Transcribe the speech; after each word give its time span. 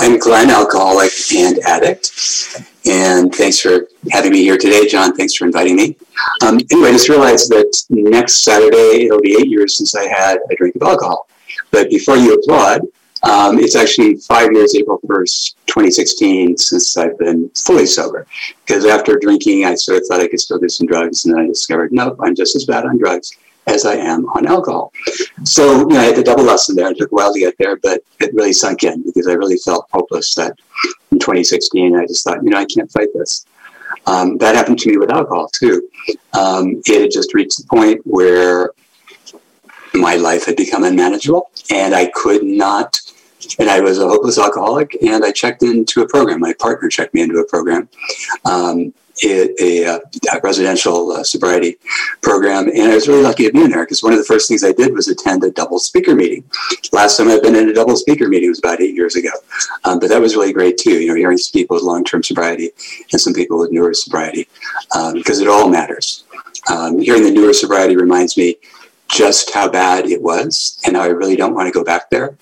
I'm 0.00 0.18
Glen, 0.18 0.50
alcoholic 0.50 1.12
and 1.34 1.58
addict. 1.60 2.12
And 2.86 3.34
thanks 3.34 3.60
for 3.60 3.88
having 4.10 4.32
me 4.32 4.42
here 4.42 4.56
today, 4.56 4.86
John. 4.86 5.14
Thanks 5.14 5.34
for 5.34 5.44
inviting 5.44 5.76
me. 5.76 5.96
Um, 6.42 6.58
anyway, 6.70 6.88
I 6.88 6.92
just 6.92 7.08
realized 7.08 7.50
that 7.50 7.84
next 7.90 8.42
Saturday 8.42 9.06
it'll 9.06 9.20
be 9.20 9.36
eight 9.38 9.48
years 9.48 9.76
since 9.76 9.94
I 9.94 10.04
had 10.04 10.38
a 10.50 10.56
drink 10.56 10.76
of 10.76 10.82
alcohol. 10.82 11.28
But 11.70 11.90
before 11.90 12.16
you 12.16 12.34
applaud, 12.34 12.82
um, 13.22 13.58
it's 13.58 13.76
actually 13.76 14.16
five 14.16 14.52
years, 14.52 14.74
April 14.76 15.00
1st, 15.06 15.54
2016, 15.66 16.56
since 16.56 16.96
I've 16.96 17.18
been 17.18 17.50
fully 17.50 17.86
sober. 17.86 18.26
Because 18.64 18.84
after 18.84 19.18
drinking, 19.18 19.64
I 19.64 19.74
sort 19.74 19.98
of 19.98 20.06
thought 20.06 20.20
I 20.20 20.28
could 20.28 20.40
still 20.40 20.58
do 20.58 20.68
some 20.68 20.86
drugs. 20.86 21.24
And 21.24 21.34
then 21.34 21.44
I 21.44 21.46
discovered, 21.48 21.92
nope, 21.92 22.16
I'm 22.22 22.34
just 22.34 22.54
as 22.56 22.64
bad 22.64 22.84
on 22.84 22.98
drugs 22.98 23.36
as 23.68 23.84
I 23.84 23.94
am 23.94 24.26
on 24.30 24.46
alcohol. 24.46 24.92
So, 25.44 25.80
you 25.80 25.86
know, 25.88 26.00
I 26.00 26.04
had 26.04 26.16
the 26.16 26.22
double 26.22 26.44
lesson 26.44 26.76
there. 26.76 26.90
It 26.90 26.98
took 26.98 27.12
a 27.12 27.14
while 27.14 27.32
to 27.32 27.38
get 27.38 27.54
there, 27.58 27.76
but 27.76 28.02
it 28.20 28.34
really 28.34 28.52
sunk 28.52 28.82
in 28.82 29.02
because 29.02 29.28
I 29.28 29.32
really 29.32 29.58
felt 29.58 29.86
hopeless 29.92 30.34
that 30.34 30.58
in 31.12 31.18
2016, 31.18 31.96
I 31.96 32.06
just 32.06 32.24
thought, 32.24 32.42
you 32.42 32.50
know, 32.50 32.58
I 32.58 32.64
can't 32.64 32.90
fight 32.90 33.08
this. 33.14 33.46
Um, 34.06 34.38
that 34.38 34.54
happened 34.54 34.78
to 34.80 34.90
me 34.90 34.96
with 34.96 35.10
alcohol 35.10 35.50
too. 35.52 35.88
Um, 36.38 36.82
it 36.86 37.02
had 37.02 37.10
just 37.10 37.34
reached 37.34 37.58
the 37.58 37.64
point 37.68 38.00
where 38.04 38.70
my 39.94 40.16
life 40.16 40.46
had 40.46 40.56
become 40.56 40.84
unmanageable 40.84 41.50
and 41.70 41.94
I 41.94 42.10
could 42.14 42.44
not 42.44 43.00
and 43.58 43.70
I 43.70 43.80
was 43.80 43.98
a 43.98 44.08
hopeless 44.08 44.38
alcoholic. 44.38 44.96
And 45.02 45.24
I 45.24 45.32
checked 45.32 45.62
into 45.62 46.02
a 46.02 46.08
program. 46.08 46.40
My 46.40 46.54
partner 46.54 46.88
checked 46.88 47.14
me 47.14 47.22
into 47.22 47.38
a 47.38 47.46
program, 47.46 47.88
um, 48.44 48.92
a, 49.24 49.62
a, 49.62 49.84
a, 49.94 50.00
residential 50.42 51.12
uh, 51.12 51.24
sobriety 51.24 51.78
program. 52.22 52.68
And 52.68 52.92
I 52.92 52.94
was 52.94 53.08
really 53.08 53.22
lucky 53.22 53.46
to 53.46 53.52
be 53.52 53.62
in 53.62 53.70
there 53.70 53.84
because 53.84 54.02
one 54.02 54.12
of 54.12 54.18
the 54.18 54.24
first 54.24 54.48
things 54.48 54.64
I 54.64 54.72
did 54.72 54.94
was 54.94 55.08
attend 55.08 55.44
a 55.44 55.50
double 55.50 55.78
speaker 55.78 56.14
meeting. 56.14 56.44
Last 56.92 57.16
time 57.16 57.28
I've 57.28 57.42
been 57.42 57.56
in 57.56 57.68
a 57.68 57.74
double 57.74 57.96
speaker 57.96 58.28
meeting 58.28 58.48
was 58.48 58.58
about 58.58 58.80
eight 58.80 58.94
years 58.94 59.16
ago. 59.16 59.30
Um, 59.84 59.98
but 59.98 60.08
that 60.08 60.20
was 60.20 60.36
really 60.36 60.52
great 60.52 60.78
too, 60.78 61.00
you 61.00 61.08
know, 61.08 61.14
hearing 61.14 61.38
some 61.38 61.52
people 61.52 61.74
with 61.74 61.84
long 61.84 62.04
term 62.04 62.22
sobriety 62.22 62.70
and 63.12 63.20
some 63.20 63.34
people 63.34 63.58
with 63.58 63.72
newer 63.72 63.94
sobriety 63.94 64.48
because 65.14 65.40
um, 65.40 65.46
it 65.46 65.48
all 65.48 65.68
matters. 65.68 66.24
Um, 66.70 66.98
hearing 66.98 67.22
the 67.22 67.30
newer 67.30 67.52
sobriety 67.52 67.96
reminds 67.96 68.36
me 68.36 68.56
just 69.08 69.54
how 69.54 69.68
bad 69.68 70.06
it 70.06 70.20
was 70.20 70.78
and 70.86 70.94
how 70.94 71.02
I 71.02 71.06
really 71.08 71.34
don't 71.34 71.54
want 71.54 71.66
to 71.66 71.72
go 71.72 71.82
back 71.82 72.10
there. 72.10 72.36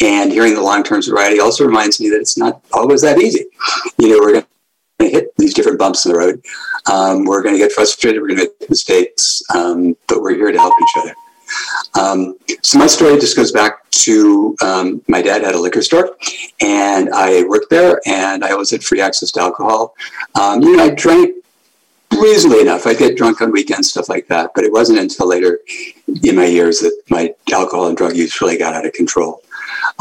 And 0.00 0.32
hearing 0.32 0.54
the 0.54 0.62
long 0.62 0.82
term 0.82 1.02
sobriety 1.02 1.40
also 1.40 1.64
reminds 1.64 2.00
me 2.00 2.08
that 2.10 2.20
it's 2.20 2.38
not 2.38 2.62
always 2.72 3.02
that 3.02 3.18
easy. 3.18 3.46
You 3.98 4.08
know, 4.08 4.18
we're 4.18 4.32
going 4.32 4.46
to 4.98 5.08
hit 5.08 5.36
these 5.36 5.54
different 5.54 5.78
bumps 5.78 6.04
in 6.06 6.12
the 6.12 6.18
road. 6.18 6.42
Um, 6.90 7.24
we're 7.24 7.42
going 7.42 7.54
to 7.54 7.58
get 7.58 7.72
frustrated. 7.72 8.20
We're 8.20 8.28
going 8.28 8.40
to 8.40 8.44
make 8.44 8.70
mistakes, 8.70 9.42
um, 9.54 9.96
but 10.08 10.22
we're 10.22 10.34
here 10.34 10.52
to 10.52 10.58
help 10.58 10.74
each 10.82 11.02
other. 11.02 11.14
Um, 11.94 12.36
so 12.62 12.78
my 12.78 12.86
story 12.86 13.18
just 13.18 13.36
goes 13.36 13.52
back 13.52 13.88
to 13.90 14.56
um, 14.62 15.02
my 15.08 15.22
dad 15.22 15.42
had 15.42 15.54
a 15.54 15.60
liquor 15.60 15.82
store, 15.82 16.16
and 16.60 17.10
I 17.14 17.44
worked 17.44 17.70
there, 17.70 18.00
and 18.06 18.44
I 18.44 18.50
always 18.50 18.70
had 18.70 18.82
free 18.82 19.00
access 19.00 19.30
to 19.32 19.40
alcohol. 19.40 19.94
Um, 20.34 20.62
you 20.62 20.76
know, 20.76 20.84
I 20.84 20.90
drank 20.90 21.36
reasonably 22.12 22.60
enough. 22.60 22.86
I'd 22.86 22.98
get 22.98 23.16
drunk 23.16 23.40
on 23.40 23.52
weekends, 23.52 23.90
stuff 23.90 24.08
like 24.08 24.28
that. 24.28 24.52
But 24.54 24.64
it 24.64 24.72
wasn't 24.72 24.98
until 24.98 25.28
later 25.28 25.60
in 26.22 26.36
my 26.36 26.46
years 26.46 26.80
that 26.80 27.00
my 27.10 27.34
alcohol 27.52 27.88
and 27.88 27.96
drug 27.96 28.16
use 28.16 28.40
really 28.40 28.58
got 28.58 28.74
out 28.74 28.86
of 28.86 28.92
control. 28.92 29.42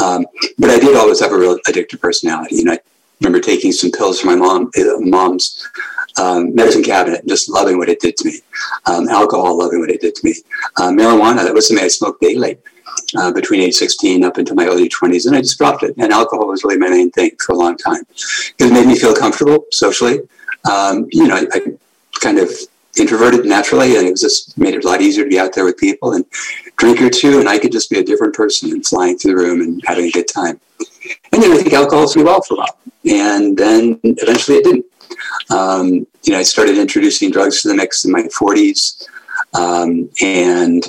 Um, 0.03 0.25
but 0.57 0.69
I 0.69 0.79
did 0.79 0.95
always 0.95 1.19
have 1.19 1.31
a 1.31 1.37
real 1.37 1.57
addictive 1.67 1.99
personality. 2.01 2.61
And 2.61 2.71
I 2.71 2.79
remember 3.21 3.39
taking 3.39 3.71
some 3.71 3.91
pills 3.91 4.19
from 4.19 4.31
my 4.31 4.35
mom, 4.35 4.71
uh, 4.77 4.99
mom's 4.99 5.67
um, 6.17 6.53
medicine 6.55 6.83
cabinet, 6.83 7.25
just 7.27 7.49
loving 7.49 7.77
what 7.77 7.89
it 7.89 7.99
did 7.99 8.17
to 8.17 8.27
me. 8.27 8.39
Um, 8.85 9.07
alcohol, 9.09 9.57
loving 9.57 9.79
what 9.79 9.89
it 9.89 10.01
did 10.01 10.15
to 10.15 10.25
me. 10.25 10.35
Uh, 10.77 10.89
marijuana, 10.89 11.43
that 11.43 11.53
was 11.53 11.67
something 11.67 11.83
I 11.83 11.89
smoked 11.89 12.21
daily. 12.21 12.57
Uh, 13.17 13.31
between 13.31 13.61
age 13.61 13.75
16 13.75 14.23
up 14.23 14.37
into 14.37 14.55
my 14.55 14.65
early 14.65 14.89
20s, 14.89 15.27
and 15.27 15.35
I 15.35 15.41
just 15.41 15.57
dropped 15.57 15.83
it. 15.83 15.95
And 15.97 16.11
alcohol 16.11 16.47
was 16.47 16.63
really 16.63 16.77
my 16.77 16.89
main 16.89 17.11
thing 17.11 17.31
for 17.39 17.53
a 17.53 17.55
long 17.55 17.77
time 17.77 18.03
it 18.59 18.71
made 18.71 18.87
me 18.87 18.97
feel 18.97 19.13
comfortable 19.13 19.65
socially. 19.71 20.19
Um, 20.69 21.07
you 21.11 21.27
know, 21.27 21.35
I, 21.35 21.45
I 21.53 21.61
kind 22.19 22.39
of 22.39 22.49
introverted 22.97 23.45
naturally, 23.45 23.97
and 23.97 24.07
it 24.07 24.11
was 24.11 24.21
just 24.21 24.57
made 24.57 24.73
it 24.73 24.83
a 24.83 24.87
lot 24.87 25.01
easier 25.01 25.23
to 25.23 25.29
be 25.29 25.39
out 25.39 25.53
there 25.53 25.65
with 25.65 25.77
people 25.77 26.13
and 26.13 26.25
drink 26.77 27.01
or 27.01 27.09
two, 27.09 27.39
and 27.39 27.49
I 27.49 27.59
could 27.59 27.71
just 27.71 27.89
be 27.89 27.99
a 27.99 28.03
different 28.03 28.33
person 28.33 28.71
and 28.71 28.85
flying 28.85 29.17
through 29.17 29.35
the 29.35 29.37
room 29.37 29.61
and 29.61 29.81
having 29.85 30.05
a 30.05 30.11
good 30.11 30.27
time. 30.27 30.59
And 31.31 31.43
then 31.43 31.51
I 31.51 31.57
think 31.57 31.73
alcohol 31.73 32.03
was 32.03 32.15
me 32.15 32.23
well 32.23 32.41
for 32.41 32.55
a 32.55 32.57
while, 32.57 32.77
and 33.05 33.57
then 33.57 33.99
eventually 34.03 34.57
it 34.57 34.63
didn't. 34.63 34.85
Um, 35.49 36.07
you 36.23 36.33
know, 36.33 36.39
I 36.39 36.43
started 36.43 36.77
introducing 36.77 37.31
drugs 37.31 37.61
to 37.61 37.67
the 37.67 37.75
mix 37.75 38.05
in 38.05 38.11
my 38.11 38.23
40s, 38.23 39.07
um, 39.53 40.09
and 40.21 40.83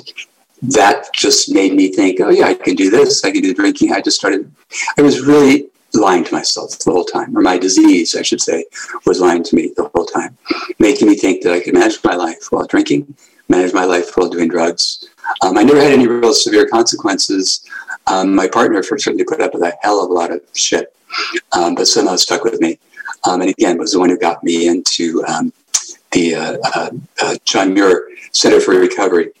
that 0.61 1.13
just 1.13 1.53
made 1.53 1.73
me 1.73 1.91
think, 1.91 2.19
oh 2.19 2.29
yeah, 2.29 2.47
I 2.47 2.53
can 2.55 2.75
do 2.75 2.89
this. 2.89 3.23
I 3.23 3.31
can 3.31 3.41
do 3.41 3.53
drinking. 3.53 3.93
I 3.93 4.01
just 4.01 4.17
started. 4.17 4.51
I 4.97 5.01
was 5.01 5.21
really 5.21 5.69
lying 5.93 6.23
to 6.23 6.33
myself 6.33 6.77
the 6.79 6.91
whole 6.91 7.05
time, 7.05 7.35
or 7.37 7.41
my 7.41 7.57
disease, 7.57 8.15
I 8.15 8.21
should 8.21 8.41
say, 8.41 8.65
was 9.05 9.19
lying 9.19 9.43
to 9.43 9.55
me 9.55 9.71
the 9.75 9.89
whole 9.93 10.05
time, 10.05 10.37
making 10.79 11.07
me 11.07 11.15
think 11.15 11.43
that 11.43 11.53
I 11.53 11.59
could 11.59 11.73
manage 11.73 11.99
my 12.03 12.15
life 12.15 12.47
while 12.51 12.65
drinking, 12.65 13.15
manage 13.49 13.73
my 13.73 13.85
life 13.85 14.15
while 14.15 14.29
doing 14.29 14.49
drugs. 14.49 15.07
Um, 15.41 15.57
I 15.57 15.63
never 15.63 15.81
had 15.81 15.91
any 15.91 16.07
real 16.07 16.33
severe 16.33 16.67
consequences. 16.67 17.65
Um, 18.07 18.35
my 18.35 18.47
partner 18.47 18.81
certainly 18.83 19.23
put 19.23 19.41
up 19.41 19.53
with 19.53 19.63
a 19.63 19.73
hell 19.81 20.03
of 20.03 20.09
a 20.09 20.13
lot 20.13 20.31
of 20.31 20.41
shit, 20.55 20.95
um, 21.51 21.75
but 21.75 21.87
somehow 21.87 22.15
stuck 22.15 22.43
with 22.43 22.59
me. 22.59 22.79
Um, 23.27 23.41
and 23.41 23.49
again, 23.49 23.77
was 23.77 23.93
the 23.93 23.99
one 23.99 24.09
who 24.09 24.17
got 24.17 24.43
me 24.43 24.67
into 24.67 25.23
um, 25.27 25.51
the 26.11 26.35
uh, 26.35 26.57
uh, 26.75 26.89
uh, 27.21 27.35
John 27.45 27.73
Muir 27.73 28.09
Center 28.31 28.59
for 28.59 28.71
Recovery. 28.75 29.31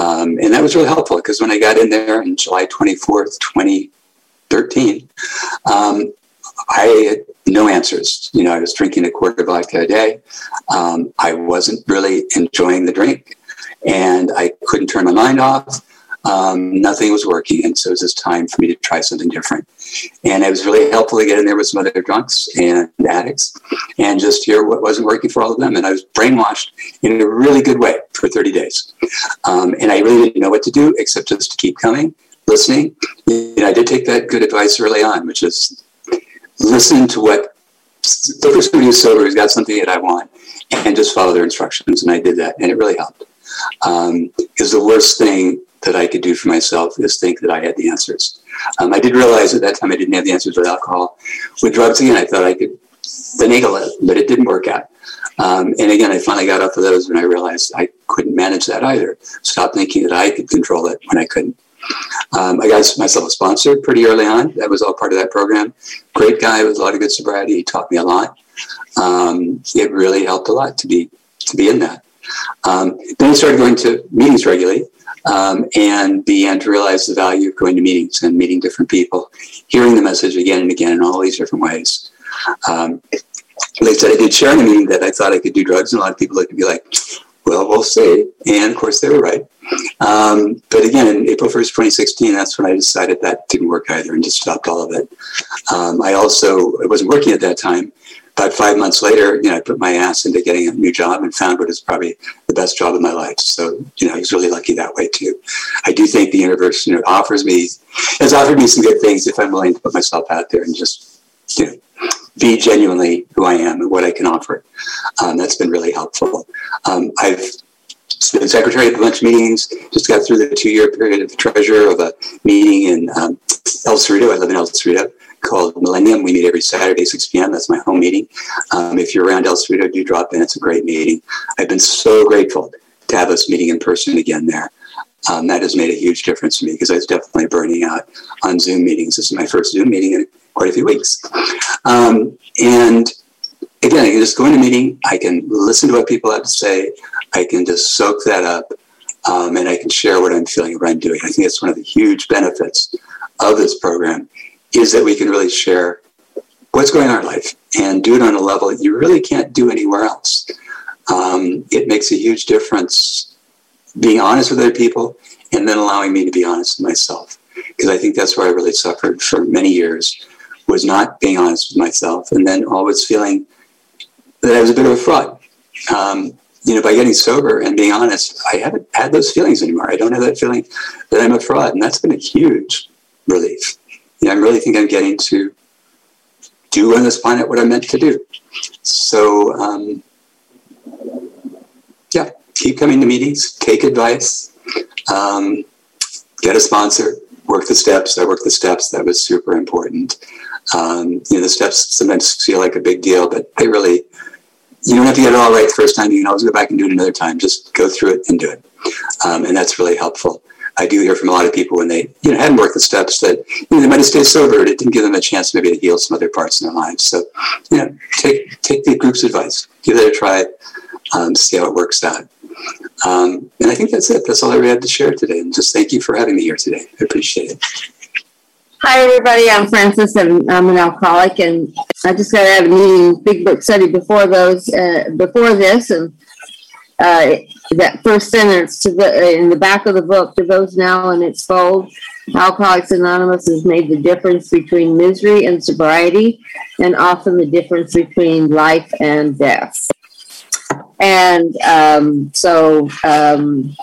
Um, 0.00 0.38
and 0.42 0.52
that 0.52 0.62
was 0.62 0.74
really 0.74 0.88
helpful 0.88 1.16
because 1.18 1.40
when 1.40 1.50
I 1.50 1.58
got 1.58 1.78
in 1.78 1.88
there 1.88 2.22
in 2.22 2.36
July 2.36 2.66
24th, 2.66 3.38
2013, 3.38 5.08
um, 5.66 6.12
I 6.68 6.82
had 7.08 7.18
no 7.46 7.68
answers. 7.68 8.30
You 8.32 8.44
know, 8.44 8.52
I 8.52 8.58
was 8.58 8.74
drinking 8.74 9.06
a 9.06 9.10
quart 9.10 9.38
of 9.38 9.46
vodka 9.46 9.80
a 9.80 9.86
day. 9.86 10.20
Um, 10.74 11.12
I 11.18 11.32
wasn't 11.32 11.84
really 11.88 12.24
enjoying 12.34 12.86
the 12.86 12.92
drink, 12.92 13.36
and 13.86 14.30
I 14.36 14.52
couldn't 14.66 14.88
turn 14.88 15.04
my 15.04 15.12
mind 15.12 15.40
off. 15.40 15.80
Um, 16.24 16.80
nothing 16.80 17.12
was 17.12 17.26
working, 17.26 17.64
and 17.64 17.76
so 17.76 17.90
it 17.90 17.92
was 17.92 18.00
just 18.00 18.18
time 18.18 18.48
for 18.48 18.60
me 18.60 18.68
to 18.68 18.74
try 18.76 19.00
something 19.00 19.28
different. 19.28 19.68
And 20.24 20.42
it 20.42 20.50
was 20.50 20.64
really 20.64 20.90
helpful 20.90 21.18
to 21.18 21.26
get 21.26 21.38
in 21.38 21.44
there 21.44 21.56
with 21.56 21.66
some 21.66 21.80
other 21.80 22.02
drunks 22.02 22.48
and 22.56 22.90
addicts, 23.08 23.54
and 23.98 24.18
just 24.18 24.44
hear 24.44 24.64
what 24.64 24.82
wasn't 24.82 25.06
working 25.06 25.30
for 25.30 25.42
all 25.42 25.52
of 25.52 25.60
them. 25.60 25.76
And 25.76 25.86
I 25.86 25.90
was 25.90 26.04
brainwashed 26.14 26.70
in 27.02 27.20
a 27.20 27.26
really 27.26 27.62
good 27.62 27.78
way 27.78 27.96
for 28.14 28.28
30 28.28 28.52
days. 28.52 28.92
Um, 29.44 29.74
and 29.80 29.92
I 29.92 30.00
really 30.00 30.28
didn't 30.28 30.40
know 30.40 30.50
what 30.50 30.62
to 30.62 30.70
do 30.70 30.94
except 30.98 31.28
just 31.28 31.50
to 31.52 31.56
keep 31.56 31.76
coming 31.78 32.14
listening. 32.46 32.94
Know, 33.26 33.66
I 33.66 33.72
did 33.72 33.86
take 33.86 34.06
that 34.06 34.28
good 34.28 34.42
advice 34.42 34.78
early 34.80 35.02
on, 35.02 35.26
which 35.26 35.42
is 35.42 35.82
listen 36.60 37.08
to 37.08 37.20
what 37.20 37.56
the 38.02 38.50
person 38.52 38.62
somebody 38.62 38.86
who's 38.86 39.02
sober 39.02 39.20
who's 39.20 39.34
got 39.34 39.50
something 39.50 39.78
that 39.78 39.88
I 39.88 39.98
want 39.98 40.30
and 40.70 40.94
just 40.94 41.14
follow 41.14 41.32
their 41.32 41.44
instructions. 41.44 42.02
And 42.02 42.12
I 42.12 42.20
did 42.20 42.36
that, 42.36 42.56
and 42.60 42.70
it 42.70 42.76
really 42.76 42.96
helped. 42.96 43.24
Um, 43.82 44.30
the 44.36 44.84
worst 44.84 45.18
thing 45.18 45.62
that 45.84 45.96
I 45.96 46.06
could 46.06 46.22
do 46.22 46.34
for 46.34 46.48
myself 46.48 46.94
is 46.98 47.18
think 47.18 47.40
that 47.40 47.50
I 47.50 47.64
had 47.64 47.76
the 47.76 47.88
answers. 47.88 48.40
Um, 48.78 48.92
I 48.92 49.00
did 49.00 49.14
realize 49.14 49.54
at 49.54 49.60
that 49.62 49.78
time 49.78 49.92
I 49.92 49.96
didn't 49.96 50.14
have 50.14 50.24
the 50.24 50.32
answers 50.32 50.56
with 50.56 50.66
alcohol. 50.66 51.18
With 51.62 51.74
drugs, 51.74 52.00
again, 52.00 52.16
I 52.16 52.24
thought 52.24 52.44
I 52.44 52.54
could 52.54 52.78
finagle 53.02 53.80
it, 53.84 53.92
but 54.06 54.16
it 54.16 54.28
didn't 54.28 54.46
work 54.46 54.66
out. 54.66 54.88
Um, 55.38 55.74
and 55.78 55.90
again, 55.90 56.12
I 56.12 56.18
finally 56.18 56.46
got 56.46 56.62
off 56.62 56.76
of 56.76 56.84
those 56.84 57.08
when 57.08 57.18
I 57.18 57.22
realized 57.22 57.72
I 57.74 57.88
couldn't 58.06 58.36
manage 58.36 58.66
that 58.66 58.84
either. 58.84 59.18
Stop 59.42 59.74
thinking 59.74 60.04
that 60.04 60.12
I 60.12 60.30
could 60.30 60.48
control 60.48 60.86
it 60.86 61.00
when 61.06 61.18
I 61.18 61.26
couldn't. 61.26 61.58
Um, 62.38 62.60
I 62.62 62.68
got 62.68 62.84
myself 62.96 63.26
a 63.26 63.30
sponsor 63.30 63.76
pretty 63.76 64.06
early 64.06 64.26
on. 64.26 64.54
That 64.54 64.70
was 64.70 64.80
all 64.80 64.94
part 64.94 65.12
of 65.12 65.18
that 65.18 65.30
program. 65.30 65.74
Great 66.14 66.40
guy 66.40 66.64
with 66.64 66.78
a 66.78 66.80
lot 66.80 66.94
of 66.94 67.00
good 67.00 67.12
sobriety. 67.12 67.54
He 67.54 67.62
taught 67.62 67.90
me 67.90 67.98
a 67.98 68.02
lot. 68.02 68.38
Um, 68.96 69.62
it 69.74 69.90
really 69.90 70.24
helped 70.24 70.48
a 70.48 70.52
lot 70.52 70.78
to 70.78 70.86
be 70.86 71.10
to 71.40 71.56
be 71.56 71.68
in 71.68 71.78
that. 71.80 72.04
Um, 72.62 72.96
then 73.18 73.32
I 73.32 73.34
started 73.34 73.58
going 73.58 73.76
to 73.76 74.04
meetings 74.10 74.46
regularly 74.46 74.84
um, 75.24 75.66
and 75.76 76.24
began 76.24 76.60
to 76.60 76.70
realize 76.70 77.06
the 77.06 77.14
value 77.14 77.50
of 77.50 77.56
going 77.56 77.76
to 77.76 77.82
meetings 77.82 78.22
and 78.22 78.36
meeting 78.36 78.60
different 78.60 78.90
people, 78.90 79.30
hearing 79.68 79.94
the 79.94 80.02
message 80.02 80.36
again 80.36 80.62
and 80.62 80.70
again 80.70 80.92
in 80.92 81.02
all 81.02 81.20
these 81.20 81.38
different 81.38 81.64
ways. 81.64 82.10
Um, 82.68 83.00
I 83.82 83.92
said, 83.92 84.12
I 84.12 84.16
did 84.16 84.32
share 84.32 84.52
in 84.52 84.60
a 84.60 84.62
meeting 84.62 84.86
that 84.86 85.02
I 85.02 85.10
thought 85.10 85.32
I 85.32 85.38
could 85.38 85.54
do 85.54 85.64
drugs, 85.64 85.92
and 85.92 86.00
a 86.00 86.02
lot 86.04 86.12
of 86.12 86.18
people 86.18 86.36
looked 86.36 86.52
at 86.52 86.58
me 86.58 86.64
like, 86.64 86.84
well, 87.46 87.68
we'll 87.68 87.82
see. 87.82 88.30
And 88.46 88.72
of 88.72 88.78
course, 88.78 89.00
they 89.00 89.08
were 89.08 89.20
right. 89.20 89.46
Um, 90.00 90.62
but 90.70 90.84
again, 90.84 91.08
in 91.08 91.28
April 91.28 91.50
1st, 91.50 91.74
2016, 91.74 92.32
that's 92.32 92.58
when 92.58 92.70
I 92.70 92.74
decided 92.74 93.20
that 93.20 93.48
didn't 93.48 93.68
work 93.68 93.90
either 93.90 94.14
and 94.14 94.24
just 94.24 94.40
stopped 94.40 94.68
all 94.68 94.82
of 94.82 94.92
it. 94.92 95.12
Um, 95.72 96.02
I 96.02 96.14
also, 96.14 96.72
it 96.78 96.88
wasn't 96.88 97.10
working 97.10 97.32
at 97.32 97.40
that 97.40 97.58
time. 97.58 97.92
About 98.36 98.52
five 98.52 98.76
months 98.76 99.00
later, 99.00 99.36
you 99.36 99.50
know, 99.50 99.56
I 99.56 99.60
put 99.60 99.78
my 99.78 99.92
ass 99.92 100.26
into 100.26 100.42
getting 100.42 100.68
a 100.68 100.72
new 100.72 100.92
job 100.92 101.22
and 101.22 101.32
found 101.32 101.60
what 101.60 101.70
is 101.70 101.80
probably 101.80 102.16
the 102.48 102.54
best 102.54 102.76
job 102.76 102.94
of 102.94 103.00
my 103.00 103.12
life. 103.12 103.38
So, 103.38 103.84
you 103.98 104.08
know, 104.08 104.14
I 104.14 104.18
was 104.18 104.32
really 104.32 104.50
lucky 104.50 104.74
that 104.74 104.94
way 104.94 105.08
too. 105.08 105.40
I 105.86 105.92
do 105.92 106.06
think 106.06 106.32
the 106.32 106.38
universe, 106.38 106.86
you 106.86 106.96
know, 106.96 107.02
offers 107.06 107.44
me, 107.44 107.68
has 108.18 108.32
offered 108.32 108.58
me 108.58 108.66
some 108.66 108.82
good 108.82 109.00
things 109.00 109.28
if 109.28 109.38
I'm 109.38 109.52
willing 109.52 109.74
to 109.74 109.80
put 109.80 109.94
myself 109.94 110.28
out 110.30 110.50
there 110.50 110.62
and 110.62 110.74
just, 110.74 111.20
you 111.56 111.66
know, 111.66 111.72
be 112.38 112.56
genuinely 112.56 113.26
who 113.34 113.44
I 113.44 113.54
am 113.54 113.80
and 113.80 113.90
what 113.90 114.04
I 114.04 114.10
can 114.10 114.26
offer. 114.26 114.64
Um, 115.22 115.36
that's 115.36 115.56
been 115.56 115.70
really 115.70 115.92
helpful. 115.92 116.48
Um, 116.84 117.12
I've 117.18 117.40
been 118.32 118.48
secretary 118.48 118.88
of 118.88 118.94
a 118.94 118.98
bunch 118.98 119.18
of 119.18 119.22
meetings, 119.24 119.68
just 119.92 120.08
got 120.08 120.26
through 120.26 120.38
the 120.38 120.54
two 120.54 120.70
year 120.70 120.90
period 120.90 121.20
of 121.22 121.36
treasurer 121.36 121.92
of 121.92 122.00
a 122.00 122.12
meeting 122.42 122.90
in 122.90 123.10
um, 123.10 123.38
El 123.86 123.96
Cerrito. 123.96 124.32
I 124.32 124.38
live 124.38 124.50
in 124.50 124.56
El 124.56 124.66
Cerrito, 124.66 125.12
called 125.44 125.80
Millennium. 125.80 126.22
We 126.22 126.32
meet 126.32 126.46
every 126.46 126.60
Saturday, 126.60 127.04
6 127.04 127.28
p.m. 127.28 127.52
That's 127.52 127.68
my 127.68 127.78
home 127.78 128.00
meeting. 128.00 128.28
Um, 128.72 128.98
if 128.98 129.14
you're 129.14 129.26
around 129.26 129.46
El 129.46 129.54
Cerrito, 129.54 129.92
do 129.92 130.02
drop 130.02 130.34
in. 130.34 130.42
It's 130.42 130.56
a 130.56 130.60
great 130.60 130.84
meeting. 130.84 131.22
I've 131.58 131.68
been 131.68 131.78
so 131.78 132.26
grateful 132.26 132.72
to 133.08 133.16
have 133.16 133.28
us 133.28 133.48
meeting 133.48 133.68
in 133.68 133.78
person 133.78 134.18
again 134.18 134.46
there. 134.46 134.70
Um, 135.30 135.46
that 135.46 135.62
has 135.62 135.76
made 135.76 135.90
a 135.90 135.98
huge 135.98 136.22
difference 136.22 136.58
for 136.58 136.66
me 136.66 136.72
because 136.72 136.90
I 136.90 136.94
was 136.94 137.06
definitely 137.06 137.46
burning 137.46 137.84
out 137.84 138.08
on 138.42 138.58
Zoom 138.58 138.84
meetings. 138.84 139.16
This 139.16 139.30
is 139.30 139.36
my 139.36 139.46
first 139.46 139.72
Zoom 139.72 139.90
meeting 139.90 140.12
in 140.12 140.26
quite 140.52 140.68
a 140.68 140.72
few 140.72 140.84
weeks. 140.84 141.22
Um, 141.84 142.38
and 142.62 143.06
again, 143.82 144.04
I 144.04 144.10
can 144.10 144.20
just 144.20 144.36
go 144.36 144.46
in 144.46 144.54
a 144.54 144.58
meeting, 144.58 144.98
I 145.04 145.16
can 145.16 145.44
listen 145.48 145.88
to 145.90 145.96
what 145.96 146.08
people 146.08 146.30
have 146.30 146.42
to 146.42 146.48
say, 146.48 146.92
I 147.34 147.46
can 147.48 147.64
just 147.64 147.96
soak 147.96 148.18
that 148.24 148.44
up, 148.44 148.70
um, 149.24 149.56
and 149.56 149.68
I 149.68 149.78
can 149.78 149.88
share 149.88 150.20
what 150.20 150.32
I'm 150.32 150.44
feeling, 150.44 150.78
what 150.78 150.90
I'm 150.90 150.98
doing. 150.98 151.20
I 151.22 151.28
think 151.28 151.46
that's 151.46 151.62
one 151.62 151.70
of 151.70 151.76
the 151.76 151.82
huge 151.82 152.28
benefits 152.28 152.94
of 153.40 153.56
this 153.56 153.78
program 153.78 154.28
is 154.74 154.92
that 154.92 155.04
we 155.04 155.14
can 155.14 155.28
really 155.28 155.50
share 155.50 156.00
what's 156.72 156.90
going 156.90 157.08
on 157.08 157.20
in 157.20 157.24
our 157.24 157.24
life 157.24 157.54
and 157.78 158.02
do 158.02 158.16
it 158.16 158.22
on 158.22 158.34
a 158.34 158.40
level 158.40 158.68
that 158.68 158.82
you 158.82 158.96
really 158.96 159.20
can't 159.20 159.52
do 159.52 159.70
anywhere 159.70 160.02
else. 160.02 160.46
Um, 161.12 161.64
it 161.70 161.86
makes 161.86 162.10
a 162.12 162.16
huge 162.16 162.46
difference 162.46 163.36
being 164.00 164.20
honest 164.20 164.50
with 164.50 164.58
other 164.58 164.72
people 164.72 165.16
and 165.52 165.68
then 165.68 165.78
allowing 165.78 166.12
me 166.12 166.24
to 166.24 166.30
be 166.30 166.44
honest 166.44 166.78
with 166.78 166.88
myself 166.88 167.38
because 167.54 167.88
I 167.88 167.96
think 167.98 168.16
that's 168.16 168.36
where 168.36 168.48
I 168.48 168.50
really 168.50 168.72
suffered 168.72 169.22
for 169.22 169.44
many 169.44 169.70
years 169.70 170.26
was 170.66 170.84
not 170.84 171.20
being 171.20 171.38
honest 171.38 171.72
with 171.72 171.78
myself 171.78 172.32
and 172.32 172.46
then 172.46 172.64
always 172.64 173.04
feeling 173.04 173.46
that 174.40 174.56
I 174.56 174.60
was 174.60 174.70
a 174.70 174.74
bit 174.74 174.86
of 174.86 174.92
a 174.92 174.96
fraud. 174.96 175.38
Um, 175.94 176.38
you 176.64 176.74
know, 176.74 176.82
by 176.82 176.94
getting 176.94 177.12
sober 177.12 177.60
and 177.60 177.76
being 177.76 177.92
honest, 177.92 178.40
I 178.52 178.56
haven't 178.56 178.88
had 178.94 179.12
those 179.12 179.30
feelings 179.30 179.62
anymore. 179.62 179.90
I 179.90 179.96
don't 179.96 180.12
have 180.12 180.22
that 180.22 180.38
feeling 180.38 180.66
that 181.10 181.20
I'm 181.20 181.32
a 181.32 181.40
fraud. 181.40 181.74
And 181.74 181.82
that's 181.82 181.98
been 181.98 182.12
a 182.12 182.16
huge 182.16 182.88
relief. 183.26 183.76
You 184.24 184.30
know, 184.30 184.36
I 184.36 184.38
really 184.38 184.58
think 184.58 184.74
I'm 184.74 184.88
getting 184.88 185.18
to 185.18 185.54
do 186.70 186.96
on 186.96 187.02
this 187.02 187.20
planet 187.20 187.46
what 187.46 187.58
I'm 187.58 187.68
meant 187.68 187.86
to 187.90 187.98
do. 187.98 188.24
So, 188.80 189.52
um, 189.52 190.02
yeah, 192.14 192.30
keep 192.54 192.78
coming 192.78 193.02
to 193.02 193.06
meetings, 193.06 193.52
take 193.52 193.84
advice, 193.84 194.56
um, 195.12 195.62
get 196.40 196.56
a 196.56 196.60
sponsor, 196.60 197.16
work 197.44 197.66
the 197.68 197.74
steps. 197.74 198.16
I 198.16 198.24
worked 198.24 198.44
the 198.44 198.50
steps. 198.50 198.88
That 198.88 199.04
was 199.04 199.22
super 199.22 199.58
important. 199.58 200.16
Um, 200.74 201.20
you 201.28 201.36
know, 201.36 201.40
the 201.42 201.48
steps 201.50 201.94
sometimes 201.94 202.42
feel 202.42 202.60
like 202.60 202.76
a 202.76 202.80
big 202.80 203.02
deal, 203.02 203.28
but 203.28 203.54
they 203.56 203.68
really, 203.68 204.04
you 204.84 204.96
don't 204.96 205.04
have 205.04 205.16
to 205.16 205.20
get 205.20 205.34
it 205.34 205.38
all 205.38 205.52
right 205.52 205.68
the 205.68 205.74
first 205.76 205.96
time. 205.96 206.10
You 206.10 206.20
can 206.20 206.28
always 206.28 206.44
go 206.44 206.50
back 206.50 206.70
and 206.70 206.78
do 206.78 206.86
it 206.86 206.92
another 206.92 207.12
time. 207.12 207.38
Just 207.38 207.74
go 207.74 207.90
through 207.90 208.14
it 208.14 208.22
and 208.30 208.40
do 208.40 208.50
it. 208.50 208.64
Um, 209.22 209.44
and 209.44 209.54
that's 209.54 209.78
really 209.78 209.98
helpful. 209.98 210.42
I 210.76 210.86
do 210.86 211.00
hear 211.00 211.14
from 211.14 211.28
a 211.28 211.32
lot 211.32 211.46
of 211.46 211.52
people 211.52 211.78
when 211.78 211.88
they, 211.88 212.08
you 212.22 212.32
know, 212.32 212.38
hadn't 212.38 212.56
worked 212.56 212.74
the 212.74 212.80
steps 212.80 213.20
that, 213.20 213.44
you 213.48 213.66
know, 213.70 213.80
they 213.80 213.86
might 213.88 213.98
have 213.98 214.06
stayed 214.06 214.24
sober. 214.24 214.58
but 214.58 214.68
It 214.68 214.78
didn't 214.78 214.92
give 214.92 215.04
them 215.04 215.14
a 215.14 215.20
chance 215.20 215.54
maybe 215.54 215.70
to 215.70 215.78
heal 215.78 215.98
some 215.98 216.16
other 216.16 216.28
parts 216.28 216.60
in 216.60 216.66
their 216.66 216.74
lives. 216.74 217.04
So, 217.04 217.24
you 217.70 217.78
know, 217.78 217.96
take, 218.18 218.60
take 218.62 218.84
the 218.84 218.96
group's 218.96 219.22
advice, 219.22 219.68
give 219.82 219.96
it 219.96 220.12
a 220.12 220.18
try, 220.18 220.44
um, 221.14 221.34
see 221.34 221.58
how 221.58 221.68
it 221.68 221.74
works 221.74 222.02
out. 222.02 222.28
Um, 223.06 223.50
and 223.60 223.70
I 223.70 223.74
think 223.74 223.90
that's 223.90 224.10
it. 224.10 224.24
That's 224.26 224.42
all 224.42 224.52
I 224.52 224.56
really 224.56 224.68
had 224.68 224.82
to 224.82 224.88
share 224.88 225.12
today. 225.12 225.40
And 225.40 225.54
just 225.54 225.72
thank 225.72 225.92
you 225.92 226.00
for 226.00 226.16
having 226.16 226.36
me 226.36 226.42
here 226.42 226.56
today. 226.56 226.86
I 227.00 227.04
appreciate 227.04 227.52
it. 227.52 227.64
Hi, 228.82 229.00
everybody. 229.00 229.50
I'm 229.50 229.66
Francis, 229.66 230.14
and 230.16 230.50
I'm 230.50 230.68
an 230.68 230.76
alcoholic. 230.76 231.38
And 231.40 231.74
I 232.04 232.12
just 232.12 232.30
got 232.30 232.46
out 232.46 232.66
of 232.66 232.72
a 232.72 232.74
meeting, 232.74 233.22
big 233.22 233.44
book 233.44 233.62
study 233.62 233.90
before 233.90 234.26
those, 234.26 234.68
uh, 234.72 235.04
before 235.16 235.54
this, 235.54 235.90
and 235.90 236.12
uh, 236.98 237.36
that 237.76 238.02
first 238.02 238.30
sentence 238.30 238.78
to 238.80 238.92
the 238.92 239.06
uh, 239.06 239.30
in 239.30 239.48
the 239.48 239.56
back 239.56 239.86
of 239.86 239.94
the 239.94 240.02
book 240.02 240.34
to 240.36 240.44
those 240.44 240.76
now 240.76 241.10
in 241.10 241.22
its 241.22 241.44
fold. 241.44 241.92
Alcoholics 242.34 242.90
Anonymous 242.90 243.48
has 243.48 243.64
made 243.64 243.88
the 243.88 244.00
difference 244.00 244.48
between 244.48 244.96
misery 244.96 245.44
and 245.46 245.62
sobriety, 245.62 246.40
and 246.78 246.96
often 246.96 247.36
the 247.36 247.46
difference 247.46 247.94
between 247.94 248.48
life 248.48 248.90
and 249.00 249.38
death. 249.38 249.90
And 251.00 251.54
um, 251.62 252.30
so 252.34 252.88
um, 253.04 253.76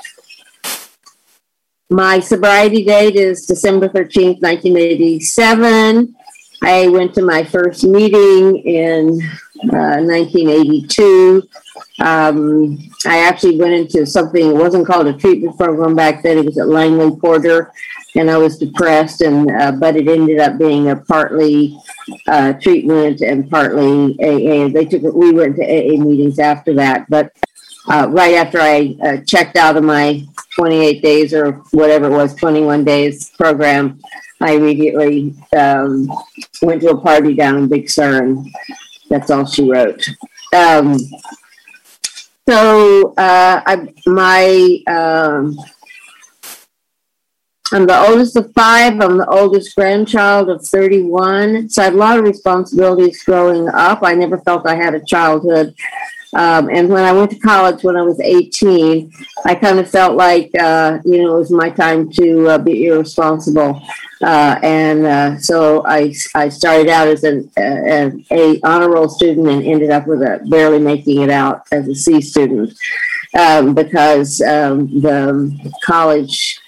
my 1.89 2.19
sobriety 2.19 2.85
date 2.85 3.15
is 3.15 3.45
December 3.45 3.89
13th, 3.89 4.41
1987. 4.41 6.15
I 6.61 6.87
went 6.87 7.13
to 7.15 7.23
my 7.23 7.43
first 7.43 7.83
meeting 7.83 8.57
in 8.57 9.21
uh, 9.73 9.97
1982. 10.01 11.47
Um, 11.99 12.77
I 13.05 13.19
actually 13.19 13.57
went 13.57 13.73
into 13.73 14.05
something, 14.05 14.49
it 14.49 14.55
wasn't 14.55 14.85
called 14.85 15.07
a 15.07 15.13
treatment 15.13 15.57
program 15.57 15.95
back 15.95 16.23
then, 16.23 16.37
it 16.37 16.45
was 16.45 16.57
at 16.57 16.67
Langley 16.67 17.15
Porter, 17.19 17.71
and 18.15 18.29
I 18.29 18.37
was 18.37 18.57
depressed, 18.57 19.21
and 19.21 19.49
uh, 19.51 19.71
but 19.71 19.95
it 19.95 20.07
ended 20.07 20.39
up 20.39 20.57
being 20.57 20.89
a 20.89 20.95
partly 20.95 21.77
uh, 22.27 22.53
treatment 22.53 23.21
and 23.21 23.49
partly 23.49 24.13
AA. 24.19 24.67
They 24.69 24.85
took 24.85 25.01
we 25.13 25.31
went 25.31 25.55
to 25.57 25.63
AA 25.63 25.97
meetings 26.03 26.39
after 26.39 26.73
that, 26.75 27.09
but 27.09 27.31
uh, 27.87 28.07
right 28.09 28.35
after 28.35 28.59
I 28.59 28.95
uh, 29.03 29.17
checked 29.25 29.55
out 29.55 29.77
of 29.77 29.83
my 29.83 30.25
28 30.55 31.01
days 31.01 31.33
or 31.33 31.53
whatever 31.71 32.07
it 32.07 32.11
was, 32.11 32.35
21 32.35 32.83
days 32.83 33.31
program, 33.31 33.99
I 34.41 34.53
immediately 34.53 35.35
um, 35.55 36.11
went 36.61 36.81
to 36.81 36.89
a 36.89 37.01
party 37.01 37.33
down 37.33 37.57
in 37.57 37.67
Big 37.67 37.89
Sur, 37.89 38.23
and 38.23 38.47
that's 39.09 39.29
all 39.29 39.45
she 39.45 39.69
wrote. 39.69 40.07
Um, 40.55 40.97
so 42.47 43.13
uh, 43.17 43.61
I, 43.65 43.87
my 44.05 44.79
um, 44.87 45.57
I'm 47.73 47.85
the 47.85 47.97
oldest 47.97 48.35
of 48.35 48.51
five. 48.53 48.99
I'm 48.99 49.17
the 49.17 49.29
oldest 49.29 49.75
grandchild 49.75 50.49
of 50.49 50.65
31. 50.65 51.69
So 51.69 51.81
I 51.81 51.85
had 51.85 51.93
a 51.93 51.97
lot 51.97 52.17
of 52.19 52.25
responsibilities 52.25 53.23
growing 53.23 53.69
up. 53.69 53.99
I 54.03 54.13
never 54.13 54.39
felt 54.39 54.67
I 54.67 54.75
had 54.75 54.93
a 54.93 55.05
childhood. 55.05 55.73
Um, 56.33 56.69
and 56.69 56.87
when 56.89 57.03
I 57.03 57.11
went 57.11 57.31
to 57.31 57.39
college 57.39 57.83
when 57.83 57.97
I 57.97 58.03
was 58.03 58.19
18, 58.19 59.11
I 59.45 59.55
kind 59.55 59.79
of 59.79 59.89
felt 59.89 60.15
like, 60.15 60.49
uh, 60.57 60.99
you 61.03 61.23
know, 61.23 61.35
it 61.35 61.39
was 61.39 61.51
my 61.51 61.69
time 61.69 62.09
to 62.11 62.49
uh, 62.49 62.57
be 62.57 62.85
irresponsible. 62.85 63.81
Uh, 64.21 64.57
and 64.63 65.05
uh, 65.05 65.37
so 65.39 65.85
I, 65.85 66.13
I 66.35 66.49
started 66.49 66.87
out 66.87 67.07
as 67.07 67.23
an, 67.23 67.51
an 67.57 68.23
A 68.31 68.59
honor 68.63 68.91
roll 68.91 69.09
student 69.09 69.47
and 69.49 69.63
ended 69.63 69.89
up 69.89 70.07
with 70.07 70.21
a 70.21 70.39
barely 70.49 70.79
making 70.79 71.21
it 71.21 71.29
out 71.29 71.63
as 71.71 71.87
a 71.87 71.95
C 71.95 72.21
student 72.21 72.71
um, 73.37 73.73
because 73.73 74.41
um, 74.41 75.01
the 75.01 75.73
college 75.83 76.59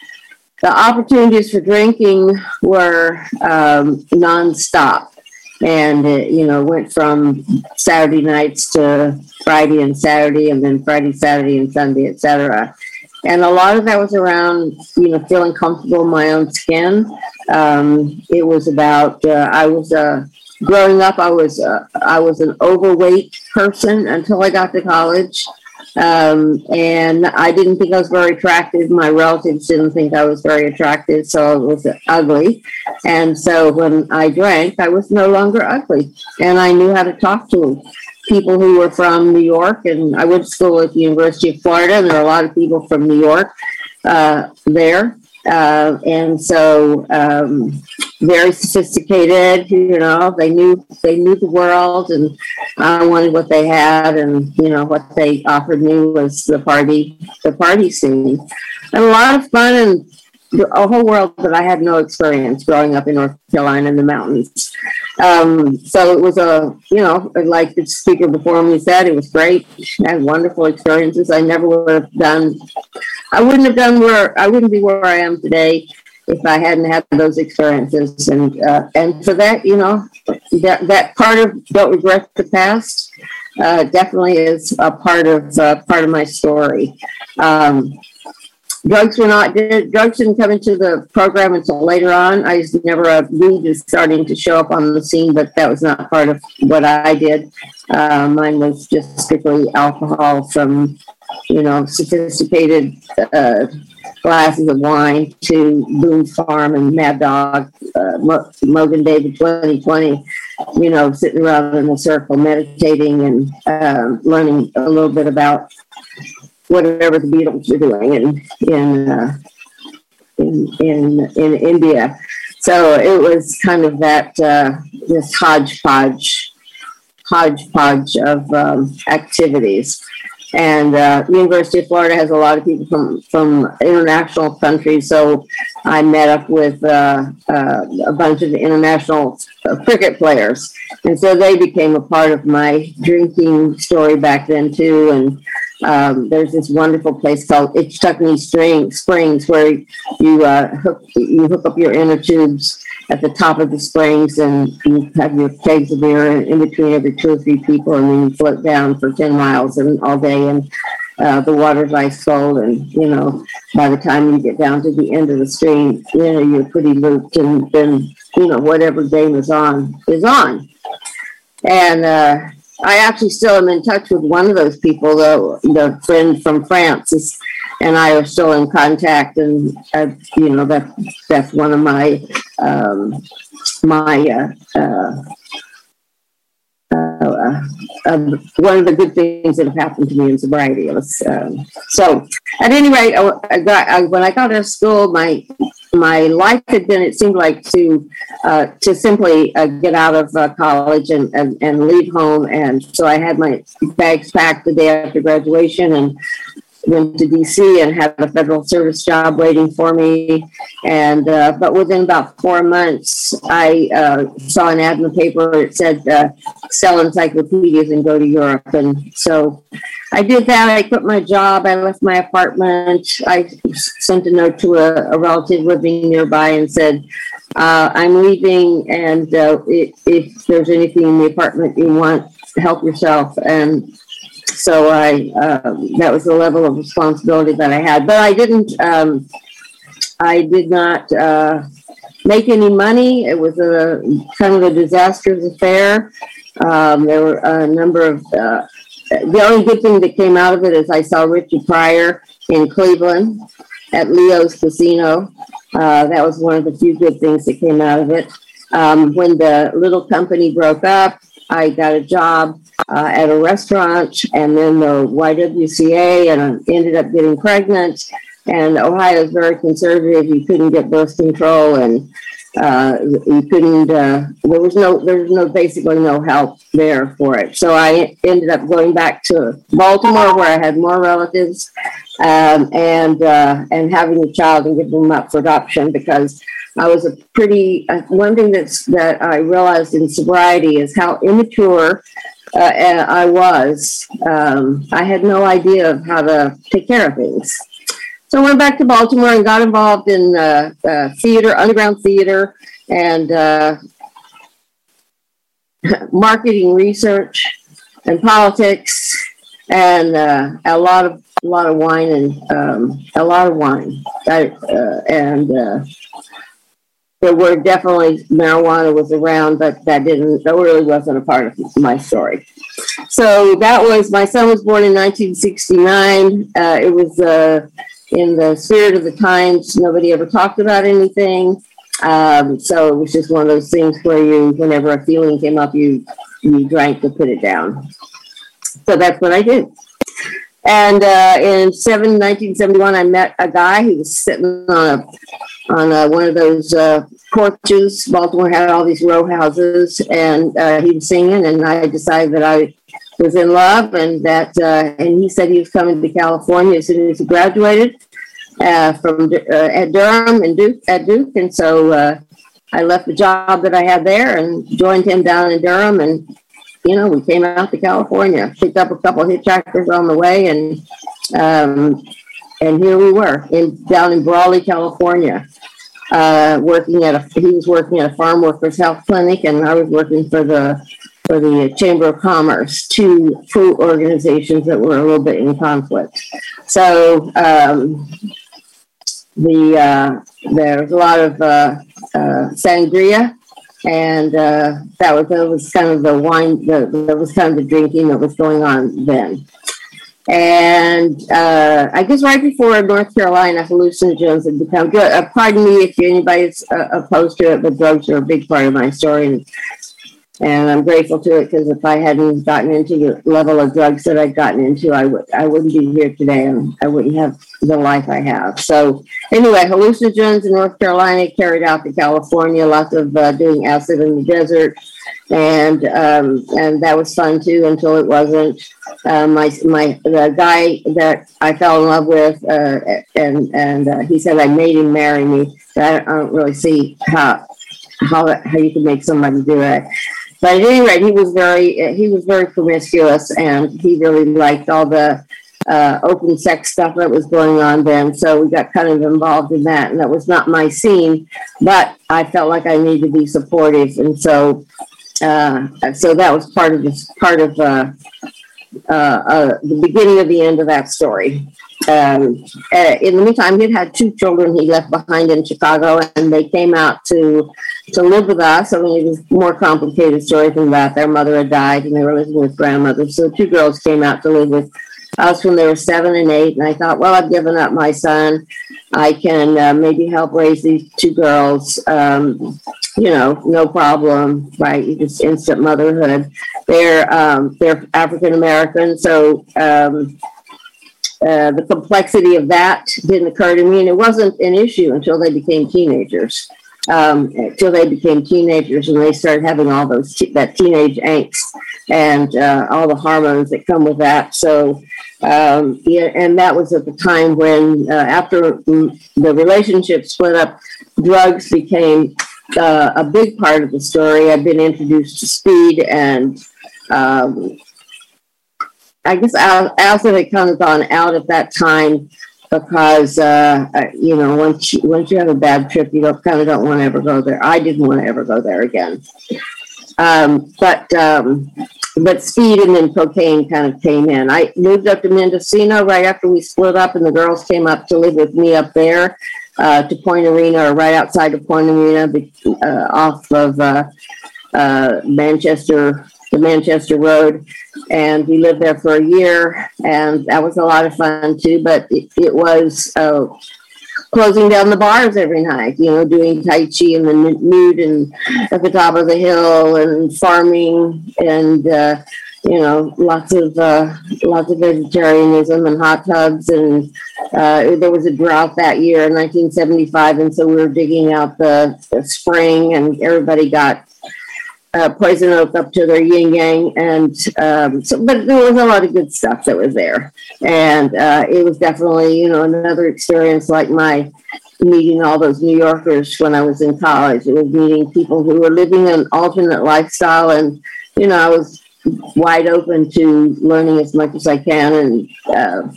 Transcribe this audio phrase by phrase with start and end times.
[0.61, 5.12] the opportunities for drinking were um, nonstop
[5.63, 7.43] and it, you know went from
[7.75, 12.75] saturday nights to friday and saturday and then friday saturday and sunday etc
[13.25, 17.05] and a lot of that was around you know feeling comfortable in my own skin.
[17.49, 20.25] Um, it was about uh, i was uh,
[20.63, 25.45] growing up i was uh, i was an overweight person until i got to college
[25.95, 28.89] um, and I didn't think I was very attractive.
[28.89, 32.63] My relatives didn't think I was very attractive, so I was ugly.
[33.05, 36.13] And so when I drank, I was no longer ugly.
[36.41, 37.81] And I knew how to talk to
[38.27, 39.85] people who were from New York.
[39.85, 42.45] And I went to school at the University of Florida, and there are a lot
[42.45, 43.53] of people from New York
[44.03, 45.17] uh, there.
[45.45, 47.83] Uh, and so um,
[48.23, 52.37] very sophisticated you know they knew they knew the world and
[52.77, 57.17] i wanted what they had and you know what they offered me was the party
[57.43, 58.39] the party scene.
[58.93, 60.09] And a lot of fun and
[60.75, 64.03] a whole world that i had no experience growing up in north carolina in the
[64.03, 64.71] mountains.
[65.21, 69.29] Um, so it was a you know like the speaker before me said it was
[69.29, 69.67] great.
[70.05, 71.29] I had wonderful experiences.
[71.29, 72.55] I never would have done
[73.33, 75.87] I wouldn't have done where I wouldn't be where I am today
[76.27, 78.27] if I hadn't had those experiences.
[78.27, 80.07] And uh, and for that, you know,
[80.61, 83.11] that that part of don't regret the past
[83.59, 86.93] uh, definitely is a part of uh, part of my story.
[87.39, 87.91] Um,
[88.85, 92.45] drugs were not drugs didn't come into the program until later on.
[92.45, 95.71] I was never a weed is starting to show up on the scene, but that
[95.71, 97.51] was not part of what I did.
[97.89, 100.99] Uh, mine was just strictly alcohol from
[101.49, 102.97] you know sophisticated
[103.33, 103.65] uh,
[104.21, 110.23] glasses of wine to Boone's Farm and Mad Dog, uh, Mogen David 2020.
[110.79, 115.71] You know, sitting around in a circle, meditating and uh, learning a little bit about
[116.67, 119.37] whatever the Beatles were doing in in uh,
[120.37, 122.17] in, in in India.
[122.59, 126.53] So it was kind of that uh, this hodgepodge
[127.25, 130.01] hodgepodge of um, activities.
[130.53, 135.09] And uh, University of Florida has a lot of people from from international countries.
[135.09, 135.47] So
[135.83, 139.39] I met up with uh, uh, a bunch of international
[139.83, 140.71] cricket players,
[141.05, 145.09] and so they became a part of my drinking story back then too.
[145.09, 145.43] And
[145.83, 149.81] um, there's this wonderful place called Ichetucknee String, Springs where
[150.19, 154.39] you uh, hook you hook up your inner tubes at the top of the springs
[154.39, 158.09] and you have your kegs of beer in between every two or three people and
[158.09, 160.71] then you float down for 10 miles and all day and
[161.19, 163.45] uh, the water's ice cold and you know
[163.75, 166.69] by the time you get down to the end of the stream you know you're
[166.69, 170.69] pretty looped and then you know whatever game is on is on.
[171.65, 172.39] And uh,
[172.83, 176.65] I actually still am in touch with one of those people, the, the friend from
[176.65, 177.37] France, is,
[177.81, 179.37] and I are still in contact.
[179.37, 180.89] And uh, you know that
[181.29, 182.23] that's one of my
[182.59, 183.21] um,
[183.83, 185.23] my uh, uh,
[186.93, 187.61] uh,
[188.05, 190.89] um, one of the good things that have happened to me in sobriety.
[190.89, 192.27] Was, um, so,
[192.61, 195.45] at any rate, I, I got I, when I got out of school, my
[195.93, 198.09] my life had been it seemed like to
[198.43, 202.83] uh, to simply uh, get out of uh, college and, and, and leave home and
[202.95, 203.63] so i had my
[203.95, 206.17] bags packed the day after graduation and
[206.85, 210.45] went to DC and had a federal service job waiting for me.
[210.83, 215.53] And uh, but within about four months, I uh, saw an ad in the paper.
[215.53, 216.29] It said uh,
[216.69, 218.73] sell encyclopedias and go to Europe.
[218.73, 219.63] And so
[220.11, 220.69] I did that.
[220.69, 221.65] I quit my job.
[221.65, 223.07] I left my apartment.
[223.25, 227.05] I sent a note to a, a relative living nearby and said.
[227.55, 232.83] Uh, I'm leaving, and uh, if, if there's anything in the apartment you want, help
[232.83, 233.37] yourself.
[233.45, 233.95] And
[234.47, 238.05] so I um, that was the level of responsibility that I had.
[238.07, 238.79] But I didn't.
[238.79, 239.27] Um,
[240.19, 241.63] I did not uh,
[242.25, 243.25] make any money.
[243.25, 244.01] It was a
[244.37, 246.11] kind of a disastrous affair.
[246.63, 248.25] Um, there were a number of.
[248.33, 248.67] Uh,
[249.09, 252.69] the only good thing that came out of it is I saw Richard Pryor in
[252.69, 253.41] Cleveland
[253.91, 255.31] at Leo's Casino.
[255.75, 258.31] Uh, that was one of the few good things that came out of it.
[258.71, 261.21] Um, when the little company broke up,
[261.53, 266.95] I got a job uh, at a restaurant and then the YWCA and I ended
[266.95, 268.03] up getting pregnant.
[268.47, 270.25] And Ohio is very conservative.
[270.25, 272.11] You couldn't get birth control and
[272.57, 277.37] uh, you couldn't, uh, there was no, there was no, basically no help there for
[277.37, 277.55] it.
[277.55, 281.71] So I ended up going back to Baltimore where I had more relatives
[282.19, 286.43] um, and, uh, and having a child and giving them up for adoption because
[286.77, 291.19] I was a pretty, uh, one thing that's, that I realized in sobriety is how
[291.21, 292.03] immature
[292.55, 294.07] uh, I was.
[294.25, 297.57] Um, I had no idea of how to take care of things.
[298.27, 302.55] So I went back to Baltimore and got involved in uh, uh, theater, underground theater,
[302.89, 303.77] and uh,
[306.11, 307.45] marketing research
[308.05, 309.15] and politics,
[309.69, 314.03] and uh, a lot of a lot of wine and um, a lot of wine.
[314.27, 314.51] I,
[315.07, 315.51] and
[317.23, 321.77] there were definitely marijuana was around, but that didn't, that really wasn't a part of
[321.77, 322.45] my story.
[323.07, 326.51] So that was, my son was born in 1969.
[326.53, 327.65] Uh, it was uh,
[328.11, 329.77] in the spirit of the times.
[329.77, 331.63] Nobody ever talked about anything.
[332.01, 335.57] Um, so it was just one of those things where you, whenever a feeling came
[335.57, 336.05] up, you,
[336.41, 337.87] you drank to put it down.
[338.85, 339.67] So that's what I did.
[340.65, 343.83] And uh, in seven, 1971, I met a guy.
[343.83, 345.05] He was sitting on a
[345.69, 348.05] on uh, one of those uh, porches.
[348.07, 352.43] Baltimore had all these row houses, and uh, he was singing, and I decided that
[352.43, 352.73] I
[353.19, 356.87] was in love, and that, uh, and he said he was coming to California as
[356.87, 357.95] soon as he graduated
[358.61, 362.21] uh, from uh, at Durham and Duke at Duke, and so
[362.73, 366.37] I left the job that I had there and joined him down in Durham, and
[366.85, 370.17] you know we came out to California, picked up a couple of hitchhikers on the
[370.17, 370.79] way, and
[371.35, 372.03] um,
[372.61, 375.47] and here we were in down in Brawley, California,
[376.11, 377.39] uh, working at a.
[377.39, 380.85] He was working at a farm workers health clinic, and I was working for the
[381.25, 386.19] for the Chamber of Commerce, two two organizations that were a little bit in conflict.
[386.67, 388.09] So um,
[389.37, 391.75] the uh, there was a lot of uh,
[392.13, 393.37] uh, sangria,
[393.85, 396.65] and uh, that was that was kind of the wine.
[396.65, 399.45] The, that was kind of the drinking that was going on then.
[400.29, 405.11] And uh, I guess right before North Carolina, hallucinogens had become good.
[405.11, 408.65] Uh, pardon me if anybody's uh, opposed to it, but drugs are a big part
[408.65, 409.27] of my story.
[409.27, 409.45] And
[410.43, 414.03] and I'm grateful to it because if I hadn't gotten into the level of drugs
[414.03, 417.39] that I'd gotten into, I would I wouldn't be here today, and I wouldn't have
[417.61, 418.59] the life I have.
[418.59, 424.01] So anyway, hallucinogens in North Carolina carried out to California, lots of uh, doing acid
[424.01, 424.77] in the desert,
[425.29, 428.61] and um, and that was fun too until it wasn't.
[429.05, 432.81] Uh, my my the guy that I fell in love with, uh,
[433.15, 435.57] and and uh, he said I made him marry me.
[435.77, 437.47] I, I don't really see how
[438.01, 439.85] how how you can make somebody do it.
[440.43, 444.67] But at any rate, he was very he was very promiscuous, and he really liked
[444.67, 445.25] all the
[445.69, 448.13] uh, open sex stuff that was going on then.
[448.13, 451.29] So we got kind of involved in that, and that was not my scene,
[451.61, 454.65] but I felt like I needed to be supportive, and so
[455.21, 457.91] uh, so that was part of this part of uh,
[458.89, 461.47] uh, uh the beginning of the end of that story.
[461.87, 466.31] Um, uh, in the meantime, he'd had two children he left behind in Chicago, and
[466.31, 467.51] they came out to
[467.93, 468.73] to live with us.
[468.73, 470.95] I mean, it was more complicated story than that.
[470.95, 473.09] Their mother had died, and they were living with grandmother.
[473.09, 474.71] So two girls came out to live with
[475.17, 476.57] us when they were seven and eight.
[476.57, 478.47] And I thought, well, I've given up my son.
[478.93, 481.79] I can uh, maybe help raise these two girls.
[481.87, 482.59] Um,
[482.97, 484.97] you know, no problem, right?
[484.99, 486.31] Just instant motherhood.
[486.67, 490.19] They're um, they're African American, so um,
[491.25, 495.19] uh, the complexity of that didn't occur to me, and it wasn't an issue until
[495.19, 496.49] they became teenagers.
[496.89, 501.39] Um, until they became teenagers and they started having all those that teenage angst
[501.89, 504.35] and uh, all the hormones that come with that.
[504.35, 504.83] So,
[505.21, 510.59] um, yeah, and that was at the time when, uh, after the relationship split up,
[511.01, 512.17] drugs became
[512.57, 514.29] uh, a big part of the story.
[514.29, 516.37] I've been introduced to speed and
[516.89, 517.57] um,
[519.05, 522.09] I guess Alison had kind of gone out at that time
[522.49, 526.39] because uh, you know once you, once you have a bad trip, you don't kind
[526.39, 527.43] of don't want to ever go there.
[527.43, 529.01] I didn't want to ever go there again.
[529.97, 531.51] Um, but um,
[531.97, 534.29] but speed and then cocaine kind of came in.
[534.29, 537.87] I moved up to Mendocino right after we split up, and the girls came up
[537.87, 539.17] to live with me up there
[539.57, 542.11] uh, to Point Arena, or right outside of Point Arena,
[542.63, 543.83] uh, off of uh,
[544.53, 547.47] uh, Manchester the Manchester Road,
[547.91, 551.63] and we lived there for a year, and that was a lot of fun too.
[551.63, 553.27] But it, it was uh,
[554.11, 558.13] closing down the bars every night, you know, doing tai chi in the nude and
[558.51, 562.01] at the top of the hill, and farming, and uh,
[562.43, 566.91] you know, lots of uh, lots of vegetarianism and hot tubs, and
[567.31, 571.37] uh, there was a drought that year in 1975, and so we were digging out
[571.37, 573.87] the, the spring, and everybody got
[574.73, 578.65] uh, poison oak up to their yin yang, and um, so, but there was a
[578.65, 582.87] lot of good stuff that was there, and uh, it was definitely you know another
[582.87, 584.11] experience like my
[584.59, 587.27] meeting all those New Yorkers when I was in college.
[587.27, 590.63] It was meeting people who were living an alternate lifestyle, and
[590.95, 591.63] you know I was
[592.15, 595.71] wide open to learning as much as I can, and uh,